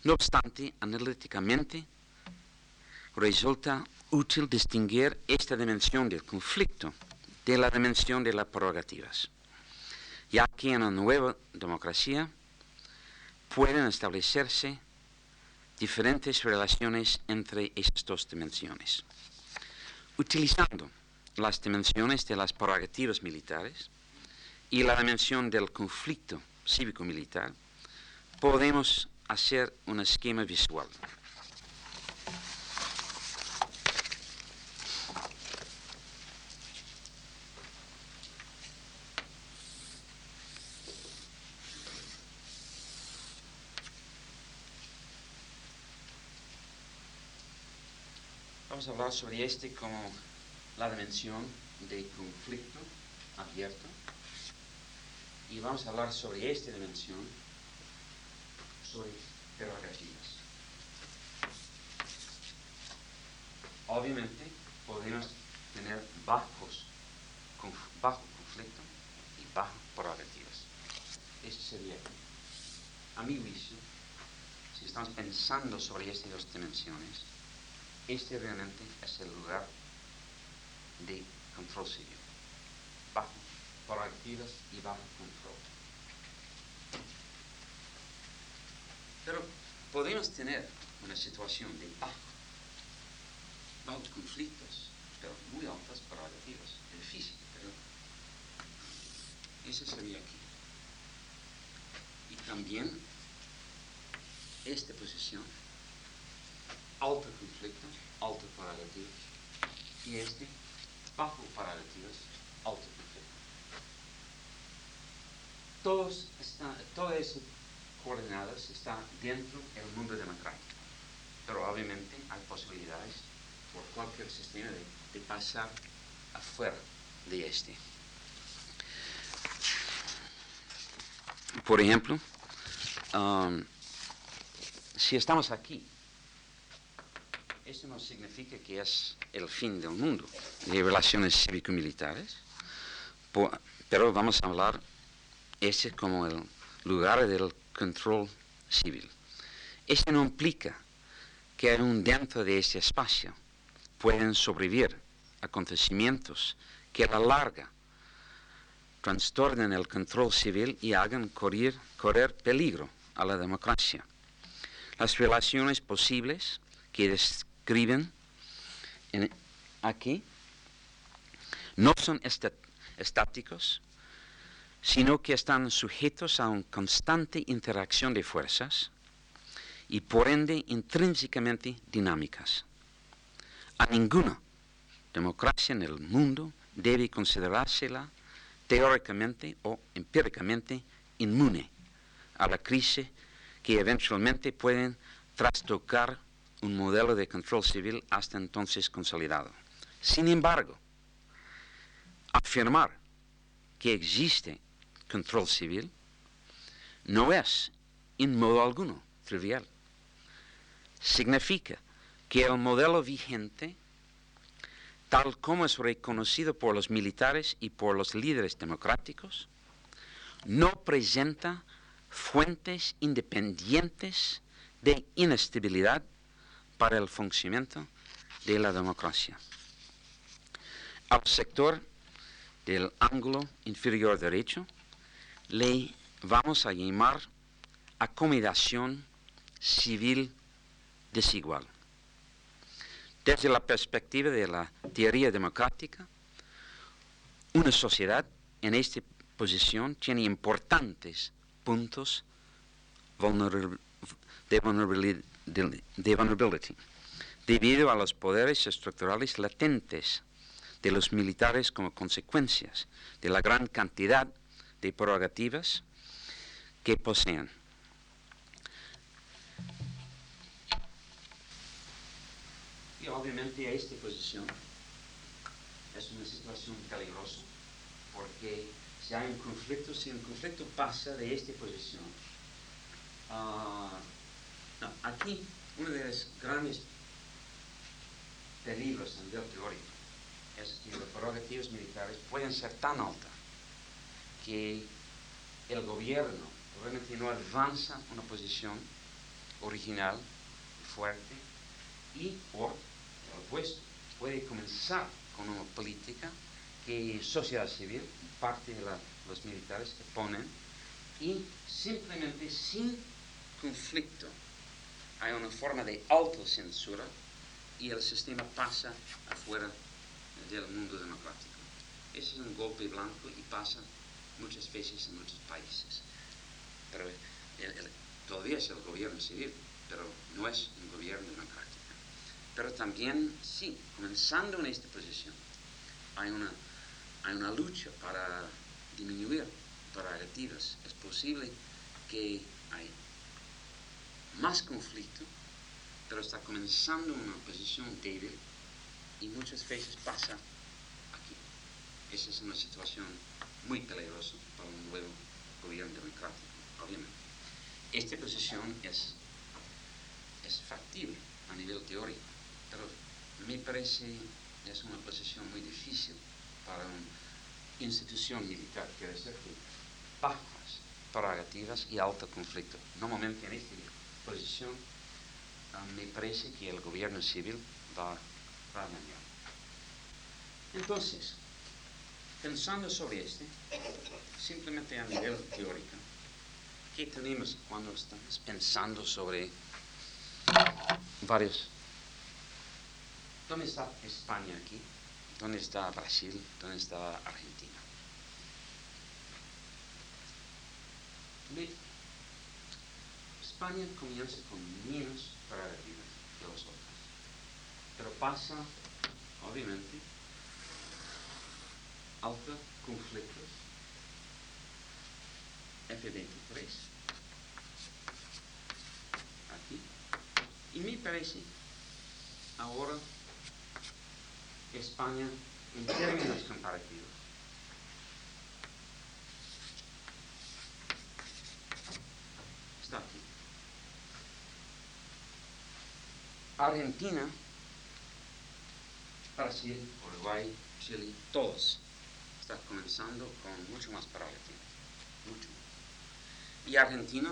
[0.05, 1.85] No obstante, analíticamente
[3.17, 6.95] resulta útil distinguir esta dimensión del conflicto
[7.45, 9.29] de la dimensión de las prerrogativas,
[10.31, 12.31] ya que en una nueva democracia
[13.55, 14.79] pueden establecerse
[15.79, 19.05] diferentes relaciones entre estas dos dimensiones.
[20.17, 20.91] Utilizando
[21.37, 23.91] las dimensiones de las prerrogativas militares
[24.71, 27.53] y la dimensión del conflicto cívico-militar,
[28.41, 30.89] podemos hacer un esquema visual.
[48.89, 50.01] Vamos a hablar sobre este como
[50.79, 51.47] la dimensión
[51.91, 52.79] de conflicto
[53.37, 53.87] abierto
[55.51, 57.19] y vamos a hablar sobre esta dimensión
[58.91, 59.11] sobre
[59.59, 60.29] prerrogativas.
[63.89, 64.51] Obviamente
[64.87, 65.27] podemos
[65.75, 66.85] tener bajos,
[68.01, 68.81] bajo conflicto
[69.39, 70.65] y bajo prerrogativas.
[71.45, 71.97] Este sería,
[73.17, 73.77] a mi juicio,
[74.79, 77.38] si estamos pensando sobre estas dos dimensiones,
[78.09, 79.67] este realmente es el lugar
[81.07, 81.23] de
[81.55, 82.17] control civil,
[83.13, 83.29] bajo
[83.87, 85.55] prerrogativas y bajo control.
[89.27, 89.45] Pero
[89.93, 90.67] podemos tener
[91.05, 92.15] una situación de bajo,
[93.87, 94.89] bajos conflictos,
[95.21, 97.69] pero muy altas prerrogativas, difícil, pero
[99.71, 100.37] eso sería aquí.
[102.31, 102.91] Y también
[104.65, 105.43] esta posición
[107.01, 107.87] alto conflicto,
[108.21, 109.19] alto prerrogativas,
[110.07, 110.47] y este
[111.17, 112.17] bajo prerrogativas,
[112.65, 113.35] alto conflicto.
[115.83, 117.43] Todos están, todas esas
[118.05, 120.75] coordenadas están dentro del mundo democrático,
[121.47, 123.15] pero obviamente hay posibilidades
[123.73, 125.69] por cualquier sistema de, pasar
[126.33, 126.77] afuera
[127.29, 127.77] de este.
[131.65, 132.21] Por ejemplo,
[133.15, 133.65] um,
[134.97, 135.85] si estamos aquí
[137.69, 140.25] Esto no significa que es el fin del mundo
[140.65, 142.39] de relaciones cívico-militares,
[143.91, 144.81] pero vamos a hablar
[145.61, 146.43] ese como el
[146.85, 148.27] lugar del control
[148.71, 149.07] civil.
[149.87, 150.79] Esto no implica
[151.59, 153.35] que aún dentro de ese espacio
[153.99, 154.97] pueden sobrevivir
[155.43, 156.57] acontecimientos
[156.91, 157.71] que a la larga
[159.03, 164.07] trastornen el control civil y hagan correr, correr peligro a la democracia.
[164.99, 167.11] Las relaciones posibles que
[167.69, 168.11] describen
[169.83, 170.23] aquí
[171.77, 172.19] no son
[172.97, 173.83] estáticos,
[174.81, 178.91] sino que están sujetos a una constante interacción de fuerzas
[179.91, 182.65] y por ende intrínsecamente dinámicas.
[183.77, 184.41] A ninguna
[185.13, 188.09] democracia en el mundo debe considerársela
[188.67, 190.83] teóricamente o empíricamente
[191.19, 191.69] inmune
[192.39, 193.07] a la crisis
[193.63, 194.97] que eventualmente pueden
[195.37, 196.19] trastocar
[196.63, 199.51] un modelo de control civil hasta entonces consolidado.
[200.01, 200.79] Sin embargo,
[202.33, 202.91] afirmar
[203.79, 204.61] que existe
[205.11, 205.91] control civil
[207.05, 207.73] no es,
[208.19, 209.65] en modo alguno, trivial.
[211.01, 211.79] Significa
[212.29, 213.77] que el modelo vigente,
[215.09, 219.49] tal como es reconocido por los militares y por los líderes democráticos,
[220.45, 221.65] no presenta
[222.11, 224.43] fuentes independientes
[224.83, 226.03] de inestabilidad
[226.79, 227.87] para el funcionamiento
[228.47, 229.37] de la democracia.
[231.11, 231.83] Al sector
[232.65, 234.67] del ángulo inferior derecho
[235.49, 237.21] le vamos a llamar
[237.99, 239.05] acomodación
[239.59, 240.33] civil
[241.13, 241.67] desigual.
[243.25, 246.07] Desde la perspectiva de la teoría democrática,
[247.55, 248.25] una sociedad
[248.63, 249.01] en esta
[249.37, 251.33] posición tiene importantes
[251.65, 252.25] puntos
[253.19, 255.23] de vulnerabilidad
[257.47, 260.23] debido a los poderes estructurales latentes
[260.83, 262.87] de los militares como consecuencias
[263.21, 264.29] de la gran cantidad
[264.81, 265.83] de prerrogativas
[266.85, 267.51] que poseen.
[273.03, 274.45] Y obviamente esta posición
[275.97, 277.41] es una situación peligrosa,
[278.15, 278.67] porque
[279.07, 282.03] si hay un conflicto, si un conflicto pasa de esta posición,
[283.31, 283.89] uh,
[285.03, 285.45] aquí
[285.79, 286.81] uno de los grandes
[288.65, 289.83] peligros a nivel teórico
[290.61, 293.31] es que las prerrogativas militares pueden ser tan altas
[294.45, 294.85] que
[295.69, 296.47] el gobierno
[296.83, 298.79] realmente no avanza una posición
[299.61, 300.19] original,
[300.95, 301.35] fuerte,
[302.15, 303.81] y por el opuesto
[304.19, 306.31] puede comenzar con una política
[306.87, 308.03] que sociedad civil,
[308.41, 308.81] parte de
[309.29, 310.45] los militares, ponen,
[311.21, 312.97] y simplemente sin
[313.61, 314.27] conflicto
[315.21, 317.05] hay una forma de autocensura
[317.79, 318.93] y el sistema pasa
[319.31, 319.71] afuera
[320.51, 321.59] del mundo democrático.
[322.15, 323.79] Ese es un golpe blanco y pasa
[324.41, 326.03] muchas veces en muchos países.
[326.93, 327.05] Pero
[328.27, 329.53] todavía es el gobierno civil,
[329.89, 330.03] pero
[330.37, 331.69] no es un gobierno democrático.
[332.55, 335.35] Pero también, sí, comenzando en esta posición,
[336.17, 336.51] hay una,
[337.25, 338.45] hay una lucha para
[338.97, 339.45] disminuir
[339.95, 340.77] prerrogativas.
[340.85, 341.51] Es posible
[342.11, 342.41] que
[342.73, 342.91] hay
[344.41, 345.25] más conflicto,
[346.09, 348.37] pero está comenzando una posición débil
[349.21, 351.35] y muchas veces pasa aquí.
[352.13, 353.07] Esa es una situación
[353.67, 355.09] muy peligroso para un nuevo
[355.63, 356.47] gobierno democrático,
[356.85, 357.19] obviamente.
[357.93, 359.15] Esta posición es,
[360.47, 361.17] es factible
[361.51, 362.21] a nivel teórico,
[362.71, 362.85] pero
[363.47, 364.17] me parece
[364.67, 366.15] es una posición muy difícil
[366.67, 367.07] para una
[367.81, 369.07] institución militar, que
[370.21, 370.39] bajas
[371.13, 372.77] prerrogativas y alto conflicto.
[373.01, 373.98] Normalmente en esta posición
[375.97, 377.59] me parece que el gobierno civil
[377.99, 378.19] va, a.
[380.75, 381.35] Entonces,
[382.43, 383.45] pensando sobre este,
[384.41, 385.97] simplemente a nivel teórico,
[386.97, 389.51] ¿qué tenemos cuando estamos pensando sobre
[391.23, 391.69] varios...
[393.49, 394.81] ¿Dónde está España aquí?
[395.39, 396.39] ¿Dónde está Brasil?
[396.61, 397.73] ¿Dónde está Argentina?
[403.59, 406.07] España comienza con menos prerrogativas
[406.39, 406.77] que los otros,
[407.97, 408.55] pero pasa,
[409.51, 409.99] obviamente,
[412.23, 412.53] alta
[412.87, 413.51] conflictos
[415.89, 416.29] F23
[419.57, 419.81] aquí.
[420.75, 421.41] Y me parece
[422.59, 422.95] ahora
[424.73, 425.27] España
[425.77, 427.11] en términos comparativos
[432.85, 433.19] está aquí
[436.59, 437.25] Argentina
[439.37, 441.79] Brasil, Uruguay, Chile, todos
[442.41, 444.41] están comenzando con mucho más parálisis,
[445.29, 445.49] mucho.
[446.67, 447.31] Y Argentina,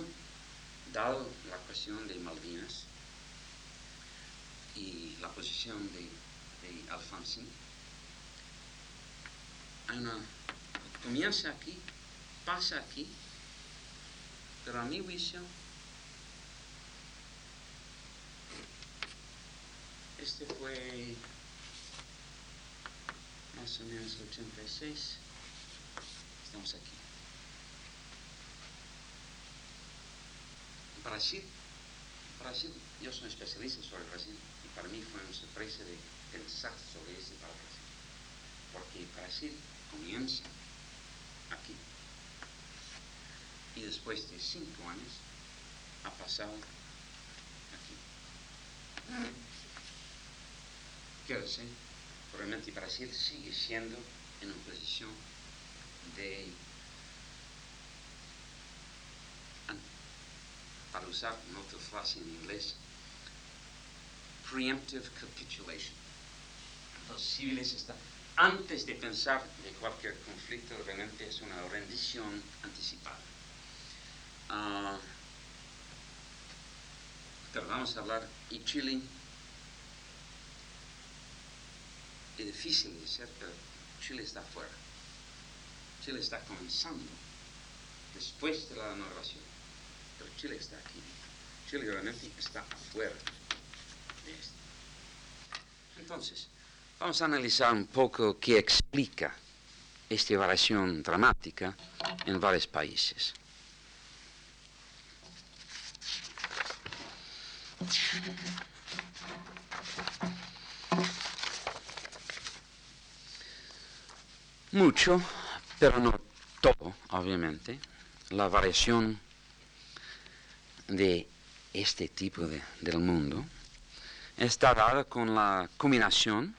[0.92, 2.84] dado la cuestión de Malvinas
[4.76, 6.08] y la posición de,
[6.92, 7.48] Alfonsín,
[9.92, 10.14] una,
[11.02, 11.76] comienza aquí,
[12.44, 13.08] pasa aquí,
[14.64, 15.40] pero a mi juicio,
[20.20, 21.14] este fue
[23.56, 25.16] más o menos 86,
[26.44, 26.90] estamos aquí.
[31.04, 31.42] Brasil,
[32.40, 35.96] Brasil, yo soy especialista sobre Brasil y para mí fue una sorpresa de
[36.32, 37.86] pensar sobre este para Brasil,
[38.72, 39.52] porque Brasil
[39.90, 40.42] comienza
[41.50, 41.74] aquí
[43.76, 45.12] y después de cinco años
[46.04, 46.52] ha pasado
[47.72, 47.94] aquí.
[51.26, 51.64] Quiero decir,
[52.30, 53.96] probablemente Brasil sigue siendo
[54.40, 55.10] en una posición
[56.14, 56.46] de,
[60.92, 62.76] para usar una otra frase en inglés,
[64.48, 65.94] preemptive capitulation.
[67.08, 67.96] Los civiles están,
[68.36, 73.18] antes de pensar de cualquier conflicto, realmente es una rendición anticipada.
[74.48, 74.96] Uh,
[77.52, 79.00] pero vamos a hablar, y Chile,
[82.38, 83.52] es difícil de decir, pero
[84.00, 84.70] Chile está fuera.
[86.04, 87.04] Chile está comenzando
[88.14, 89.42] después de la inauguración,
[90.18, 91.00] pero Chile está aquí.
[91.68, 93.14] Chile realmente está afuera.
[95.98, 96.46] Entonces,
[97.00, 99.34] vamos a analizar un poco qué explica
[100.08, 101.76] esta variación dramática
[102.26, 103.34] en varios países.
[114.76, 115.18] Mucho,
[115.78, 116.12] pero no
[116.60, 117.80] todo, obviamente,
[118.28, 119.18] la variación
[120.86, 121.26] de
[121.72, 123.42] este tipo de, del mundo
[124.36, 126.54] está dada con la combinación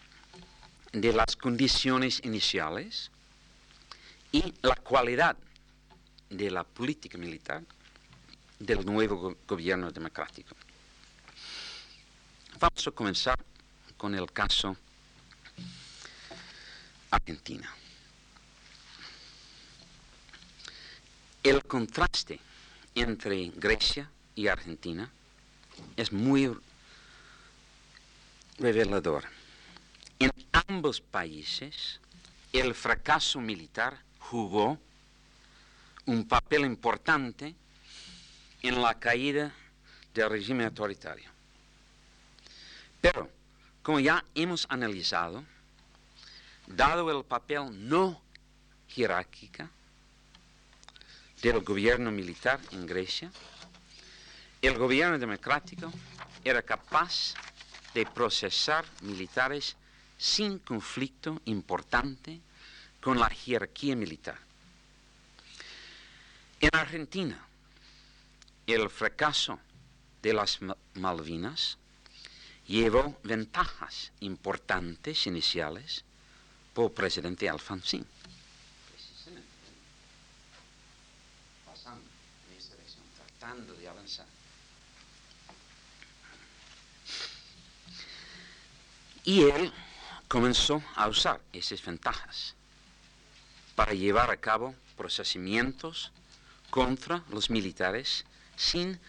[0.93, 3.11] de las condiciones iniciales
[4.31, 5.37] y la cualidad
[6.31, 7.61] de la política militar
[8.57, 10.55] del nuevo gobierno democrático.
[12.59, 13.37] Vamos a comenzar
[13.95, 14.75] con el caso
[17.11, 17.71] Argentina.
[21.43, 22.39] El contraste
[22.95, 25.09] entre Grecia y Argentina
[25.95, 26.55] es muy
[28.57, 29.25] revelador.
[30.19, 30.31] En
[30.67, 31.99] ambos países
[32.53, 34.79] el fracaso militar jugó
[36.05, 37.53] un papel importante
[38.61, 39.53] en la caída
[40.13, 41.29] del régimen autoritario.
[43.01, 43.29] Pero,
[43.83, 45.43] como ya hemos analizado,
[46.65, 48.21] dado el papel no
[48.87, 49.69] jerárquico
[51.41, 53.31] del gobierno militar en Grecia,
[54.61, 55.91] el gobierno democrático
[56.43, 57.35] era capaz
[57.93, 59.75] de procesar militares
[60.17, 62.39] sin conflicto importante
[63.01, 64.37] con la jerarquía militar.
[66.59, 67.45] En Argentina,
[68.65, 69.59] el fracaso
[70.21, 70.59] de las
[70.95, 71.77] Malvinas
[72.65, 76.03] llevó ventajas importantes iniciales
[76.73, 78.05] por presidente Alfonsín.
[78.91, 79.47] Precisamente,
[81.65, 82.05] pasando
[82.49, 83.05] en esta dirección,
[83.55, 84.25] de avanzar.
[89.23, 89.71] Y él
[90.27, 92.55] comenzó a usar esas ventajas
[93.75, 96.11] para llevar a cabo procesamientos
[96.69, 98.25] contra los militares
[98.55, 98.99] sin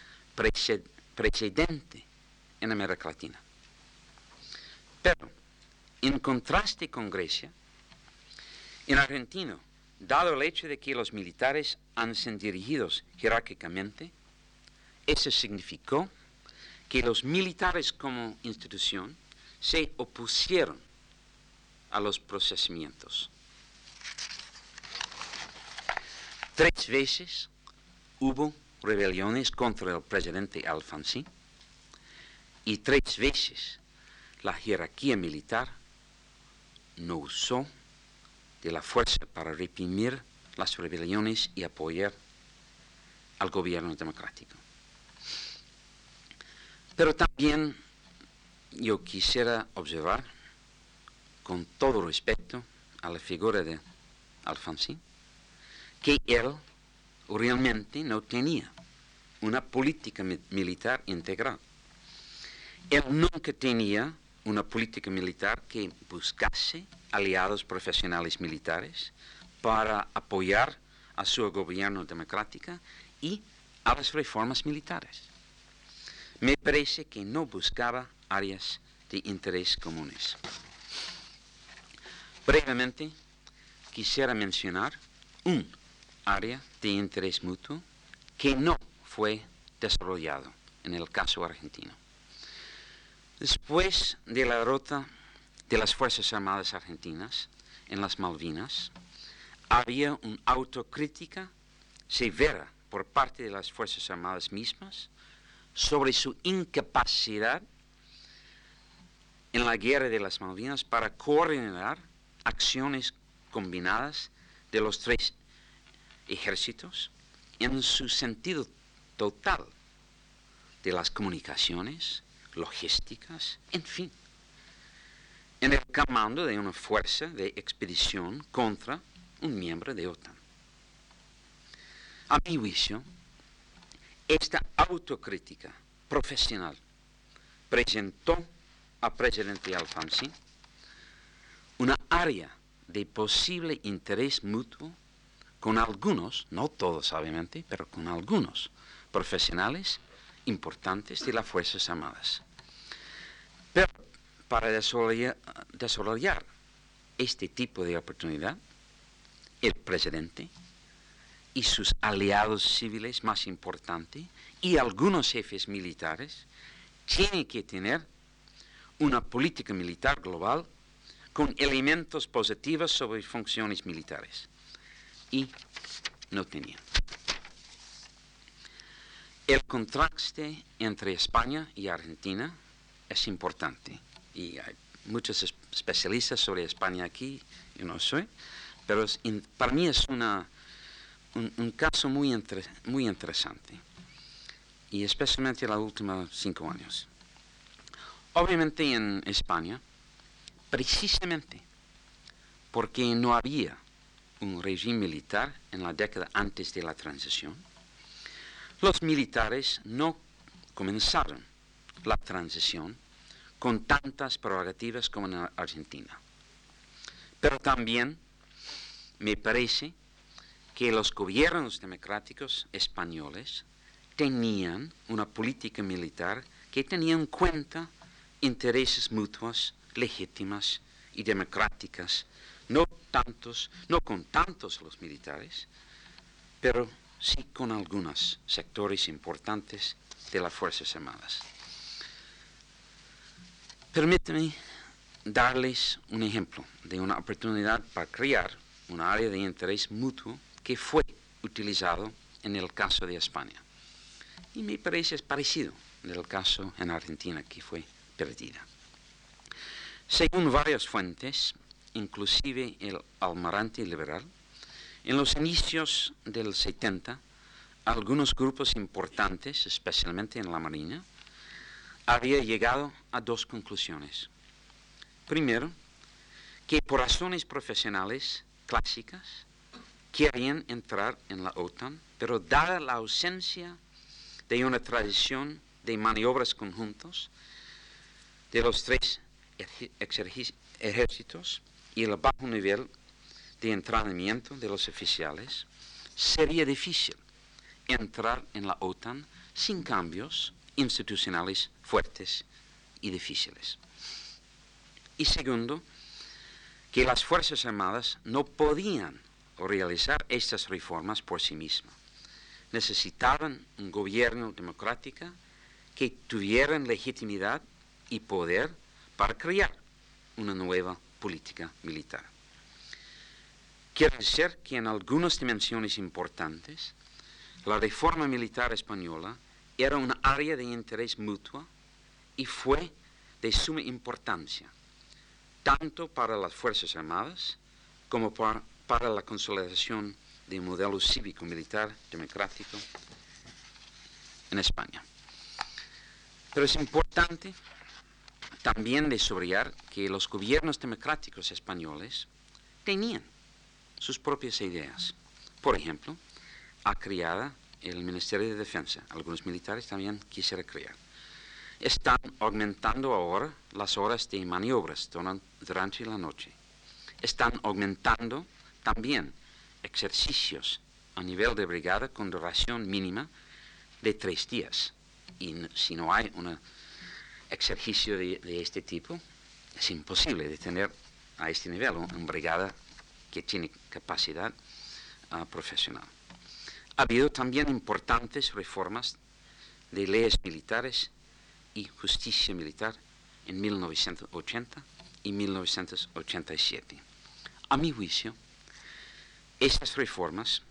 [1.15, 2.05] precedente
[2.61, 3.39] en América Latina.
[5.01, 5.29] Pero,
[6.01, 7.51] en contraste con Grecia,
[8.87, 9.57] en Argentina,
[9.99, 14.11] dado el hecho de que los militares han sido dirigidos jerárquicamente,
[15.11, 16.09] eso significó
[16.87, 19.15] que los militares como institución
[19.59, 20.79] se opusieron
[21.91, 23.29] a los procesamientos.
[26.55, 27.49] Tres veces
[28.19, 31.25] hubo rebeliones contra el presidente Alfonsín
[32.65, 33.79] y tres veces
[34.43, 35.69] la jerarquía militar
[36.97, 37.65] no usó
[38.61, 40.21] de la fuerza para reprimir
[40.57, 42.13] las rebeliones y apoyar
[43.39, 44.55] al gobierno democrático.
[46.99, 47.77] Pero también
[48.71, 50.21] yo quisiera observar,
[51.43, 52.61] con todo respeto
[53.01, 53.79] a la figura de
[54.43, 54.99] Alfonsín,
[56.01, 56.53] que él
[57.29, 58.69] realmente no tenía
[59.39, 61.57] una política militar integral.
[62.89, 69.13] Él nunca tenía una política militar que buscase aliados profesionales militares
[69.61, 70.77] para apoyar
[71.15, 72.77] a su gobierno democrático
[73.21, 73.41] y
[73.85, 75.28] a las reformas militares.
[76.41, 78.79] Me parece que no buscaba áreas
[79.09, 80.37] de interés comunes.
[82.45, 83.11] Brevemente,
[83.91, 84.93] quisiera mencionar
[85.43, 85.69] un
[86.23, 87.81] área de interés mutuo
[88.37, 89.41] que no fue
[89.81, 91.91] desarrollado en el caso argentino.
[93.39, 95.05] Después de la derrota
[95.67, 97.49] de las Fuerzas Armadas Argentinas
[97.89, 98.91] en las Malvinas,
[99.67, 101.49] había una autocrítica
[102.07, 105.09] severa por parte de las Fuerzas Armadas mismas
[105.73, 107.61] sobre su incapacidad
[109.53, 111.97] en la guerra de las Malvinas para coordinar
[112.43, 113.13] acciones
[113.51, 114.29] combinadas
[114.71, 115.33] de los tres
[116.27, 117.09] ejércitos
[117.57, 118.67] en su sentido
[119.17, 119.65] total
[120.83, 124.11] de las comunicaciones, logísticas, en fin,
[125.61, 129.01] en el comando de una fuerza de expedición contra
[129.41, 130.35] un miembro de OTAN.
[132.29, 133.03] A mi juicio,
[134.29, 135.73] esta autocrítica
[136.07, 136.77] profesional
[137.67, 138.37] presentó
[139.01, 140.29] al presidente Alfonsi
[141.79, 142.55] una área
[142.87, 144.91] de posible interés mutuo
[145.59, 148.69] con algunos, no todos obviamente, pero con algunos
[149.11, 149.99] profesionales
[150.45, 152.43] importantes de las Fuerzas Armadas.
[153.73, 153.89] Pero
[154.47, 155.37] para desarrollar,
[155.73, 156.45] desarrollar
[157.17, 158.57] este tipo de oportunidad,
[159.61, 160.49] el presidente
[161.53, 164.23] y sus aliados civiles más importantes
[164.61, 166.45] y algunos jefes militares
[167.05, 168.05] tienen que tener
[168.99, 170.65] una política militar global
[171.33, 174.49] con elementos positivos sobre funciones militares
[175.31, 175.49] y
[176.31, 176.79] no tenían.
[179.47, 182.53] El contraste entre España y Argentina
[183.07, 183.99] es importante
[184.35, 184.75] y hay
[185.05, 187.41] muchos especialistas sobre España aquí,
[187.75, 188.27] yo no soy,
[188.85, 189.05] pero
[189.57, 190.47] para mí es una,
[191.35, 192.43] un, caso muy,
[192.85, 193.79] muy interesante
[194.91, 197.07] y especialmente en los últimos cinco años.
[198.33, 199.79] Obviamente en España,
[200.69, 201.61] precisamente
[202.71, 203.77] porque no había
[204.41, 207.55] un régimen militar en la década antes de la transición,
[208.81, 210.17] los militares no
[210.73, 211.43] comenzaron
[212.05, 212.95] la transición
[213.57, 216.17] con tantas prerrogativas como en Argentina.
[217.41, 218.17] Pero también
[219.19, 219.93] me parece
[220.79, 223.65] que los gobiernos democráticos españoles
[224.15, 227.89] tenían una política militar que tenía en cuenta
[228.39, 230.79] intereses mutuos, legítimas
[231.13, 232.25] y democráticas
[232.69, 235.67] no tantos, no con tantos los militares,
[236.61, 239.97] pero sí con algunos sectores importantes
[240.31, 241.41] de las Fuerzas Armadas.
[243.91, 244.55] Permíteme
[245.25, 248.57] darles un ejemplo de una oportunidad para crear
[248.87, 250.39] un área de interés mutuo
[250.69, 251.01] que fue
[251.41, 252.11] utilizado
[252.43, 253.59] en el caso de España.
[254.53, 257.83] Y me parece es parecido en el caso en Argentina que fue
[258.15, 258.63] perdida.
[260.07, 261.55] Según varias fuentes,
[261.95, 264.23] inclusive el almarante liberal,
[265.05, 267.19] en los inicios del 70,
[267.85, 271.03] algunos grupos importantes, especialmente en la Marina,
[272.05, 274.29] habían llegado a dos conclusiones.
[275.27, 275.71] Primero,
[276.67, 279.48] que por razones profesionales clásicas
[280.11, 283.77] querían entrar en la OTAN, pero dada la ausencia
[284.47, 287.29] de una tradición de maniobras conjuntos
[288.51, 289.19] de los tres
[290.79, 291.61] ejércitos,
[291.95, 292.87] y el bajo nivel
[293.61, 295.65] de entrenamiento de los oficiales,
[296.15, 297.15] sería difícil
[297.87, 302.45] entrar en la OTAN sin cambios institucionales fuertes
[303.01, 303.77] y difíciles.
[305.17, 305.81] Y segundo,
[306.91, 309.19] que las Fuerzas Armadas no podían
[309.67, 311.93] realizar estas reformas por sí mismas.
[312.71, 315.25] Necesitaban un gobierno democrático
[315.95, 317.61] que tuviera legitimidad
[318.09, 318.71] y poder
[319.17, 319.73] para crear
[320.37, 322.23] una nueva política militar.
[323.93, 326.93] Quiere decir que en algunas dimensiones importantes,
[327.65, 329.35] la reforma militar española
[329.77, 331.67] era un área de interés mutuo
[332.37, 332.91] y fue
[333.41, 334.69] de suma importancia,
[335.63, 337.57] tanto para las Fuerzas Armadas
[338.07, 340.15] como para, para la consolidación
[340.47, 342.75] de un modelo cívico-militar democrático
[344.49, 345.03] en España.
[346.51, 347.53] Pero es importante
[348.63, 352.27] también de subrayar que los gobiernos democráticos españoles
[352.83, 353.21] tenían
[353.99, 355.13] sus propias ideas.
[355.61, 356.17] Por ejemplo,
[356.83, 359.03] ha creado el Ministerio de Defensa.
[359.09, 360.95] Algunos militares también quisieron crear.
[361.79, 366.51] están aumentando ahora las horas de maniobras durante la noche.
[367.21, 368.47] Están aumentando
[368.83, 369.33] también
[369.83, 370.81] ejercicios
[371.15, 373.27] a nivel de brigada con duración mínima
[374.01, 374.93] de tres días.
[375.39, 376.57] Y si no hay un
[377.49, 379.19] ejercicio de, este tipo,
[379.77, 380.91] es imposible de tener
[381.37, 382.73] a este nivel una brigada
[383.31, 384.51] que tiene capacidad
[385.31, 386.03] ah, profesional.
[386.97, 389.17] Ha habido también importantes reformas
[389.91, 391.11] de leyes militares
[391.73, 392.95] y justicia militar
[393.45, 394.83] en 1980
[395.23, 396.99] y 1987.
[397.69, 398.35] A mi juicio,
[399.59, 400.61] estas reformas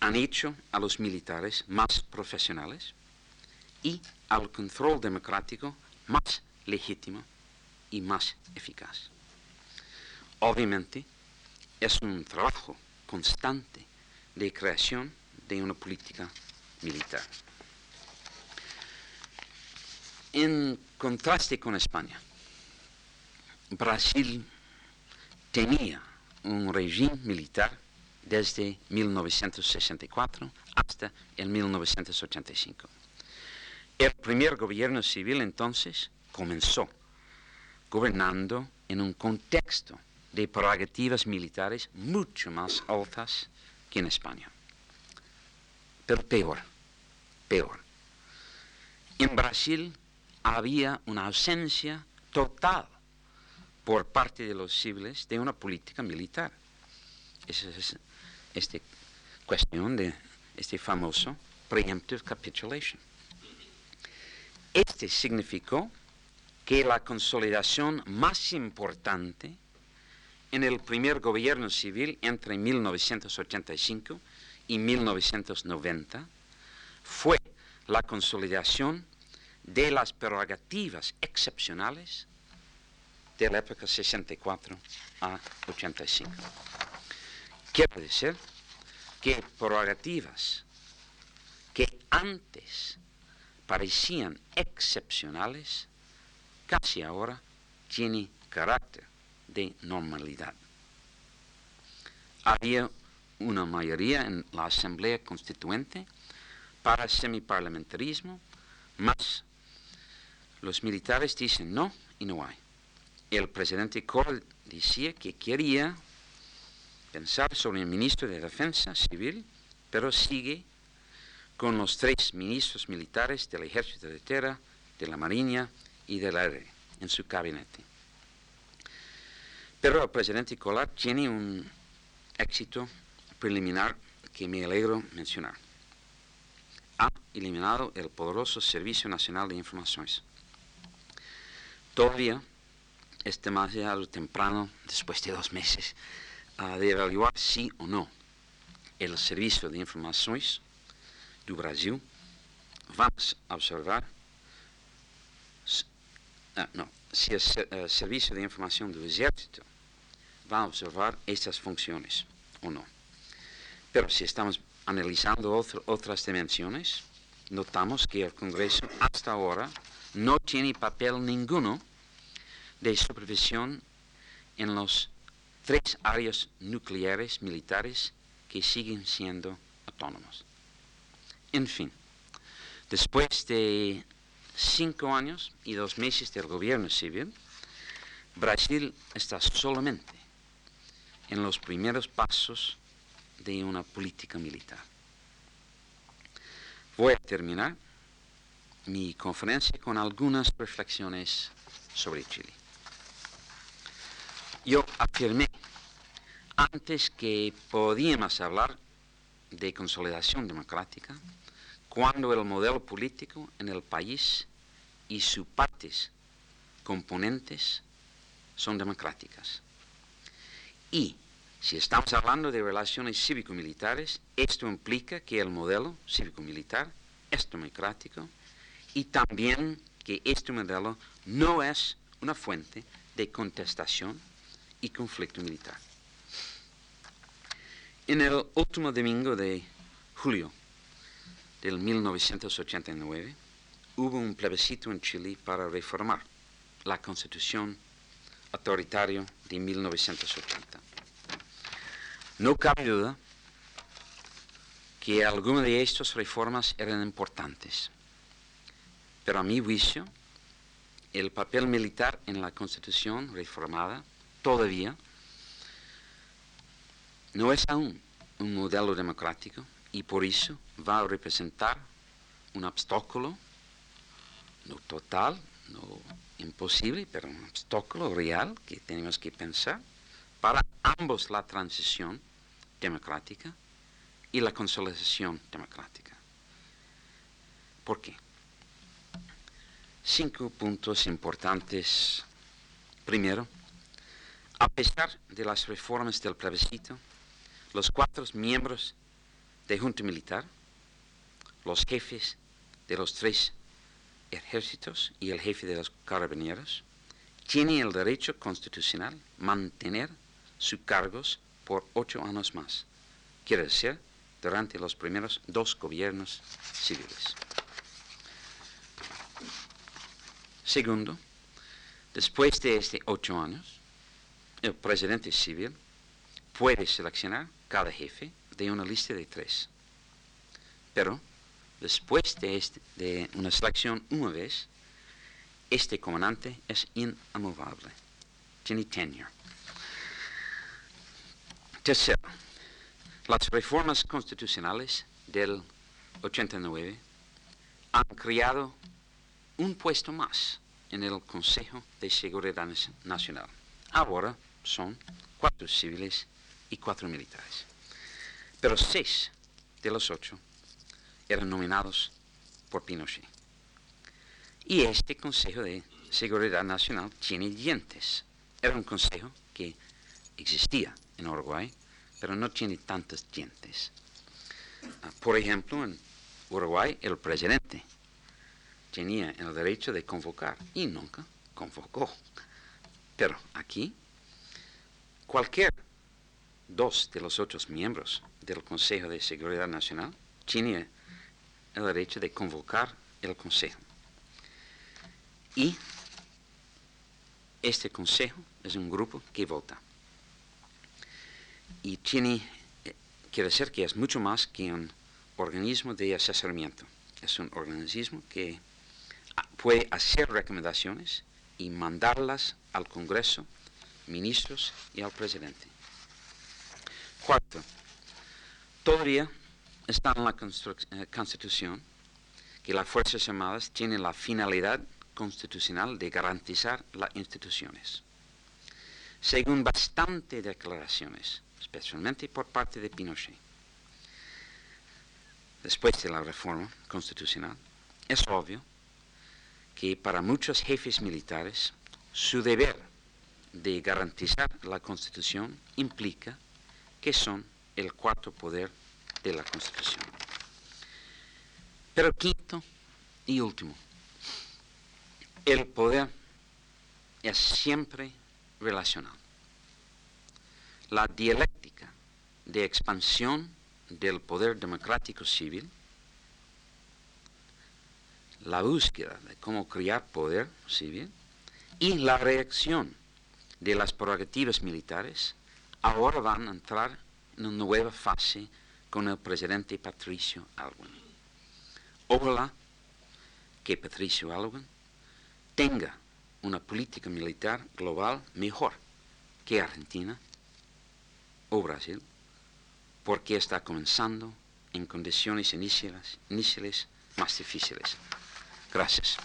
[0.00, 2.94] han hecho a los militares más profesionales
[3.82, 5.76] y al control democrático
[6.06, 7.22] más legítimo
[7.90, 9.10] y más eficaz.
[10.38, 11.04] Obviamente,
[11.78, 12.76] es un trabajo
[13.06, 13.84] constante
[14.34, 15.12] de creación
[15.48, 16.30] de una política
[16.82, 17.22] militar.
[20.32, 22.18] En contraste con España,
[23.70, 24.44] Brasil
[25.52, 26.00] tenía
[26.44, 27.76] un régimen militar
[28.22, 32.88] desde 1964 hasta el 1985.
[33.98, 36.88] El primer gobierno civil entonces comenzó
[37.90, 39.98] gobernando en un contexto
[40.32, 43.48] de prerrogativas militares mucho más altas
[43.90, 44.48] que en España.
[46.06, 46.58] Pero peor,
[47.48, 47.80] peor.
[49.18, 49.92] En Brasil
[50.42, 52.86] había una ausencia total
[53.84, 56.52] por parte de los civiles de una política militar.
[57.46, 57.96] Esa es
[58.54, 58.78] esta
[59.46, 60.12] cuestión de
[60.56, 61.36] este famoso
[61.68, 63.00] preemptive capitulation.
[64.72, 65.90] Este significó
[66.64, 69.52] que la consolidación más importante
[70.52, 74.20] en el primer gobierno civil entre 1985
[74.68, 76.28] y 1990
[77.02, 77.38] fue
[77.86, 79.04] la consolidación
[79.64, 82.26] de las prerrogativas excepcionales
[83.38, 84.76] de la época 64
[85.22, 85.38] a
[85.68, 86.30] 85.
[87.72, 88.36] Quiere decir
[89.20, 90.64] que prerrogativas
[91.72, 92.98] que antes
[93.66, 95.86] parecían excepcionales,
[96.66, 97.40] casi ahora
[97.88, 99.04] tienen carácter
[99.46, 100.54] de normalidad.
[102.44, 102.90] Había
[103.38, 106.06] una mayoría en la Asamblea Constituente
[106.82, 108.40] para semiparlamentarismo,
[108.98, 109.44] más
[110.60, 112.56] los militares dicen no y no hay.
[113.30, 115.96] El presidente Kohl decía que quería
[117.12, 119.44] pensar sobre el ministro de Defensa Civil,
[119.90, 120.62] pero sigue
[121.56, 124.58] con los tres ministros militares del Ejército de Tierra,
[124.98, 125.68] de la Marina
[126.06, 126.66] y del Aire
[127.00, 127.84] en su gabinete.
[129.80, 131.68] Pero el presidente Collard tiene un
[132.36, 132.88] éxito
[133.38, 133.96] preliminar
[134.32, 135.54] que me alegro mencionar.
[136.98, 140.22] Ha eliminado el poderoso Servicio Nacional de Informaciones.
[141.94, 142.42] Todavía
[143.24, 145.94] es demasiado temprano, después de dos meses,
[146.60, 148.08] de evaluar si o no
[148.98, 150.60] el Servicio de Informaciones
[151.46, 152.00] del Brasil
[152.96, 154.04] vamos a observar
[156.56, 157.40] ah, no, si el
[157.70, 159.62] eh, Servicio de Información del Ejército
[160.52, 162.26] va a observar estas funciones
[162.60, 162.84] o no.
[163.92, 167.04] Pero si estamos analizando otras dimensiones,
[167.48, 169.70] notamos que el Congreso hasta ahora
[170.12, 171.80] no tiene papel ninguno
[172.80, 173.82] de supervisión
[174.56, 175.08] en los
[175.70, 178.12] tres áreas nucleares militares
[178.48, 179.56] que siguen siendo
[179.86, 180.44] autónomos.
[181.52, 181.92] En fin,
[182.90, 184.02] después de
[184.56, 187.32] cinco años y dos meses del gobierno civil,
[188.34, 190.12] Brasil está solamente
[191.28, 192.76] en los primeros pasos
[193.38, 194.82] de una política militar.
[196.96, 197.76] Voy a terminar
[198.86, 201.52] mi conferencia con algunas reflexiones
[201.94, 202.59] sobre Chile.
[204.70, 205.50] Yo afirmé
[206.54, 208.78] antes que podíamos hablar
[209.50, 211.12] de consolidación democrática
[211.88, 214.46] cuando el modelo político en el país
[215.08, 216.12] y sus partes
[216.84, 217.82] componentes
[218.54, 219.60] son democráticas.
[220.92, 221.16] Y
[221.60, 226.92] si estamos hablando de relaciones cívico-militares, esto implica que el modelo cívico-militar
[227.32, 228.28] es democrático
[228.94, 230.96] y también que este modelo
[231.26, 232.84] no es una fuente
[233.16, 234.29] de contestación
[234.80, 235.76] y conflicto militar.
[238.06, 239.62] En el último domingo de
[240.14, 240.50] julio
[241.62, 243.34] del 1989
[243.96, 246.22] hubo un plebiscito en Chile para reformar
[246.84, 247.76] la constitución
[248.52, 250.80] autoritaria de 1980.
[252.38, 253.16] No cabe duda
[254.98, 257.90] que algunas de estas reformas eran importantes,
[259.24, 260.06] Pero a mi juicio,
[261.12, 264.02] el papel militar en la Constitución reformada
[264.42, 264.96] todavía
[267.34, 268.00] no es aún
[268.38, 271.78] un modelo democrático y por eso va a representar
[272.54, 273.36] un obstáculo,
[274.66, 275.80] no total, no
[276.38, 279.80] imposible, pero un obstáculo real que tenemos que pensar
[280.40, 282.20] para ambos la transición
[282.80, 283.54] democrática
[284.32, 286.16] y la consolidación democrática.
[287.84, 288.16] ¿Por qué?
[290.02, 292.24] Cinco puntos importantes.
[293.04, 293.46] Primero,
[294.60, 296.98] a pesar de las reformas del plebiscito,
[297.72, 298.94] los cuatro miembros
[299.66, 300.44] de Junta Militar,
[301.64, 302.36] los jefes
[302.86, 303.54] de los tres
[304.30, 306.84] ejércitos y el jefe de los carabineros,
[307.46, 310.10] tienen el derecho constitucional mantener
[310.58, 312.84] sus cargos por ocho años más,
[313.46, 313.98] quiere decir,
[314.42, 316.42] durante los primeros dos gobiernos
[316.74, 317.34] civiles.
[320.64, 321.16] Segundo,
[322.12, 323.79] después de este ocho años,
[324.62, 325.74] el presidente civil
[326.58, 329.68] puede seleccionar cada jefe de una lista de tres.
[330.92, 331.20] Pero
[331.80, 334.68] después de, este, de una selección una vez,
[335.70, 337.90] este comandante es inamovable.
[338.62, 339.26] Tiene tenure.
[341.82, 342.20] Tercero,
[343.26, 345.62] las reformas constitucionales del
[346.20, 346.98] 89
[347.92, 348.74] han creado
[349.56, 352.68] un puesto más en el Consejo de Seguridad
[353.04, 353.48] Nacional.
[353.92, 354.98] Ahora son
[355.38, 356.26] cuatro civiles
[356.70, 357.64] y cuatro militares.
[358.60, 359.30] Pero seis
[359.82, 360.38] de los ocho
[361.28, 362.12] eran nominados
[362.68, 363.24] por Pinochet.
[364.66, 368.24] Y este Consejo de Seguridad Nacional tiene dientes.
[368.62, 369.74] Era un consejo que
[370.36, 371.72] existía en Uruguay,
[372.20, 373.92] pero no tiene tantos dientes.
[375.02, 375.98] Ah, por ejemplo, en
[376.50, 377.82] Uruguay el presidente
[378.90, 382.10] tenía el derecho de convocar y nunca convocó.
[383.16, 383.94] Pero aquí,
[385.30, 385.72] cualquier
[386.66, 390.12] dos de los ocho miembros del Consejo de Seguridad Nacional
[390.44, 390.88] tiene
[391.76, 393.78] el derecho de convocar el Consejo.
[395.54, 395.76] Y
[397.62, 399.80] este Consejo es un grupo que vota
[401.84, 402.42] y tiene,
[402.84, 402.96] eh,
[403.30, 404.90] quiere decir que es mucho más que un
[405.36, 406.84] organismo de asesoramiento.
[407.22, 408.58] Es un organismo que
[409.36, 411.22] ah, puede hacer recomendaciones
[411.56, 413.46] y mandarlas al Congreso,
[414.10, 415.66] ministros y al presidente.
[417.24, 417.62] Cuarto,
[418.82, 419.30] todavía
[419.86, 421.82] está en la eh, Constitución
[422.62, 424.80] que las Fuerzas Armadas tienen la finalidad
[425.14, 428.02] constitucional de garantizar las instituciones.
[429.20, 433.36] Según bastantes declaraciones especialmente por parte de Pinochet.
[435.62, 437.56] Después de la reforma constitucional,
[438.08, 438.62] es obvio
[439.74, 441.72] que para muchos jefes militares
[442.12, 442.76] su deber
[443.52, 446.38] de garantizar la Constitución implica
[447.00, 447.44] que son
[447.76, 448.70] el cuarto poder
[449.22, 450.04] de la Constitución.
[451.94, 452.62] Pero quinto
[453.26, 453.74] y último,
[455.44, 456.08] el poder
[457.22, 458.12] es siempre
[458.60, 459.12] relacional.
[460.90, 461.92] La dialéctica
[462.44, 463.48] de expansión
[463.88, 465.68] del poder democrático civil,
[468.44, 471.10] la búsqueda de cómo crear poder civil
[471.78, 472.94] y la reacción
[473.60, 475.34] de las prerrogativas militares
[475.82, 476.98] ahora van a entrar
[477.36, 478.48] en una nueva fase
[478.88, 480.90] con el presidente Patricio Alwin.
[482.08, 482.52] Ojalá
[483.62, 484.66] que Patricio Alwin
[485.54, 485.96] tenga
[486.42, 488.72] una política militar global mejor
[489.44, 490.18] que Argentina
[491.50, 492.00] o Brasil,
[493.04, 494.32] porque está comenzando
[494.72, 497.96] en condiciones iniciales, iniciales más difíciles.
[498.72, 499.16] Gracias.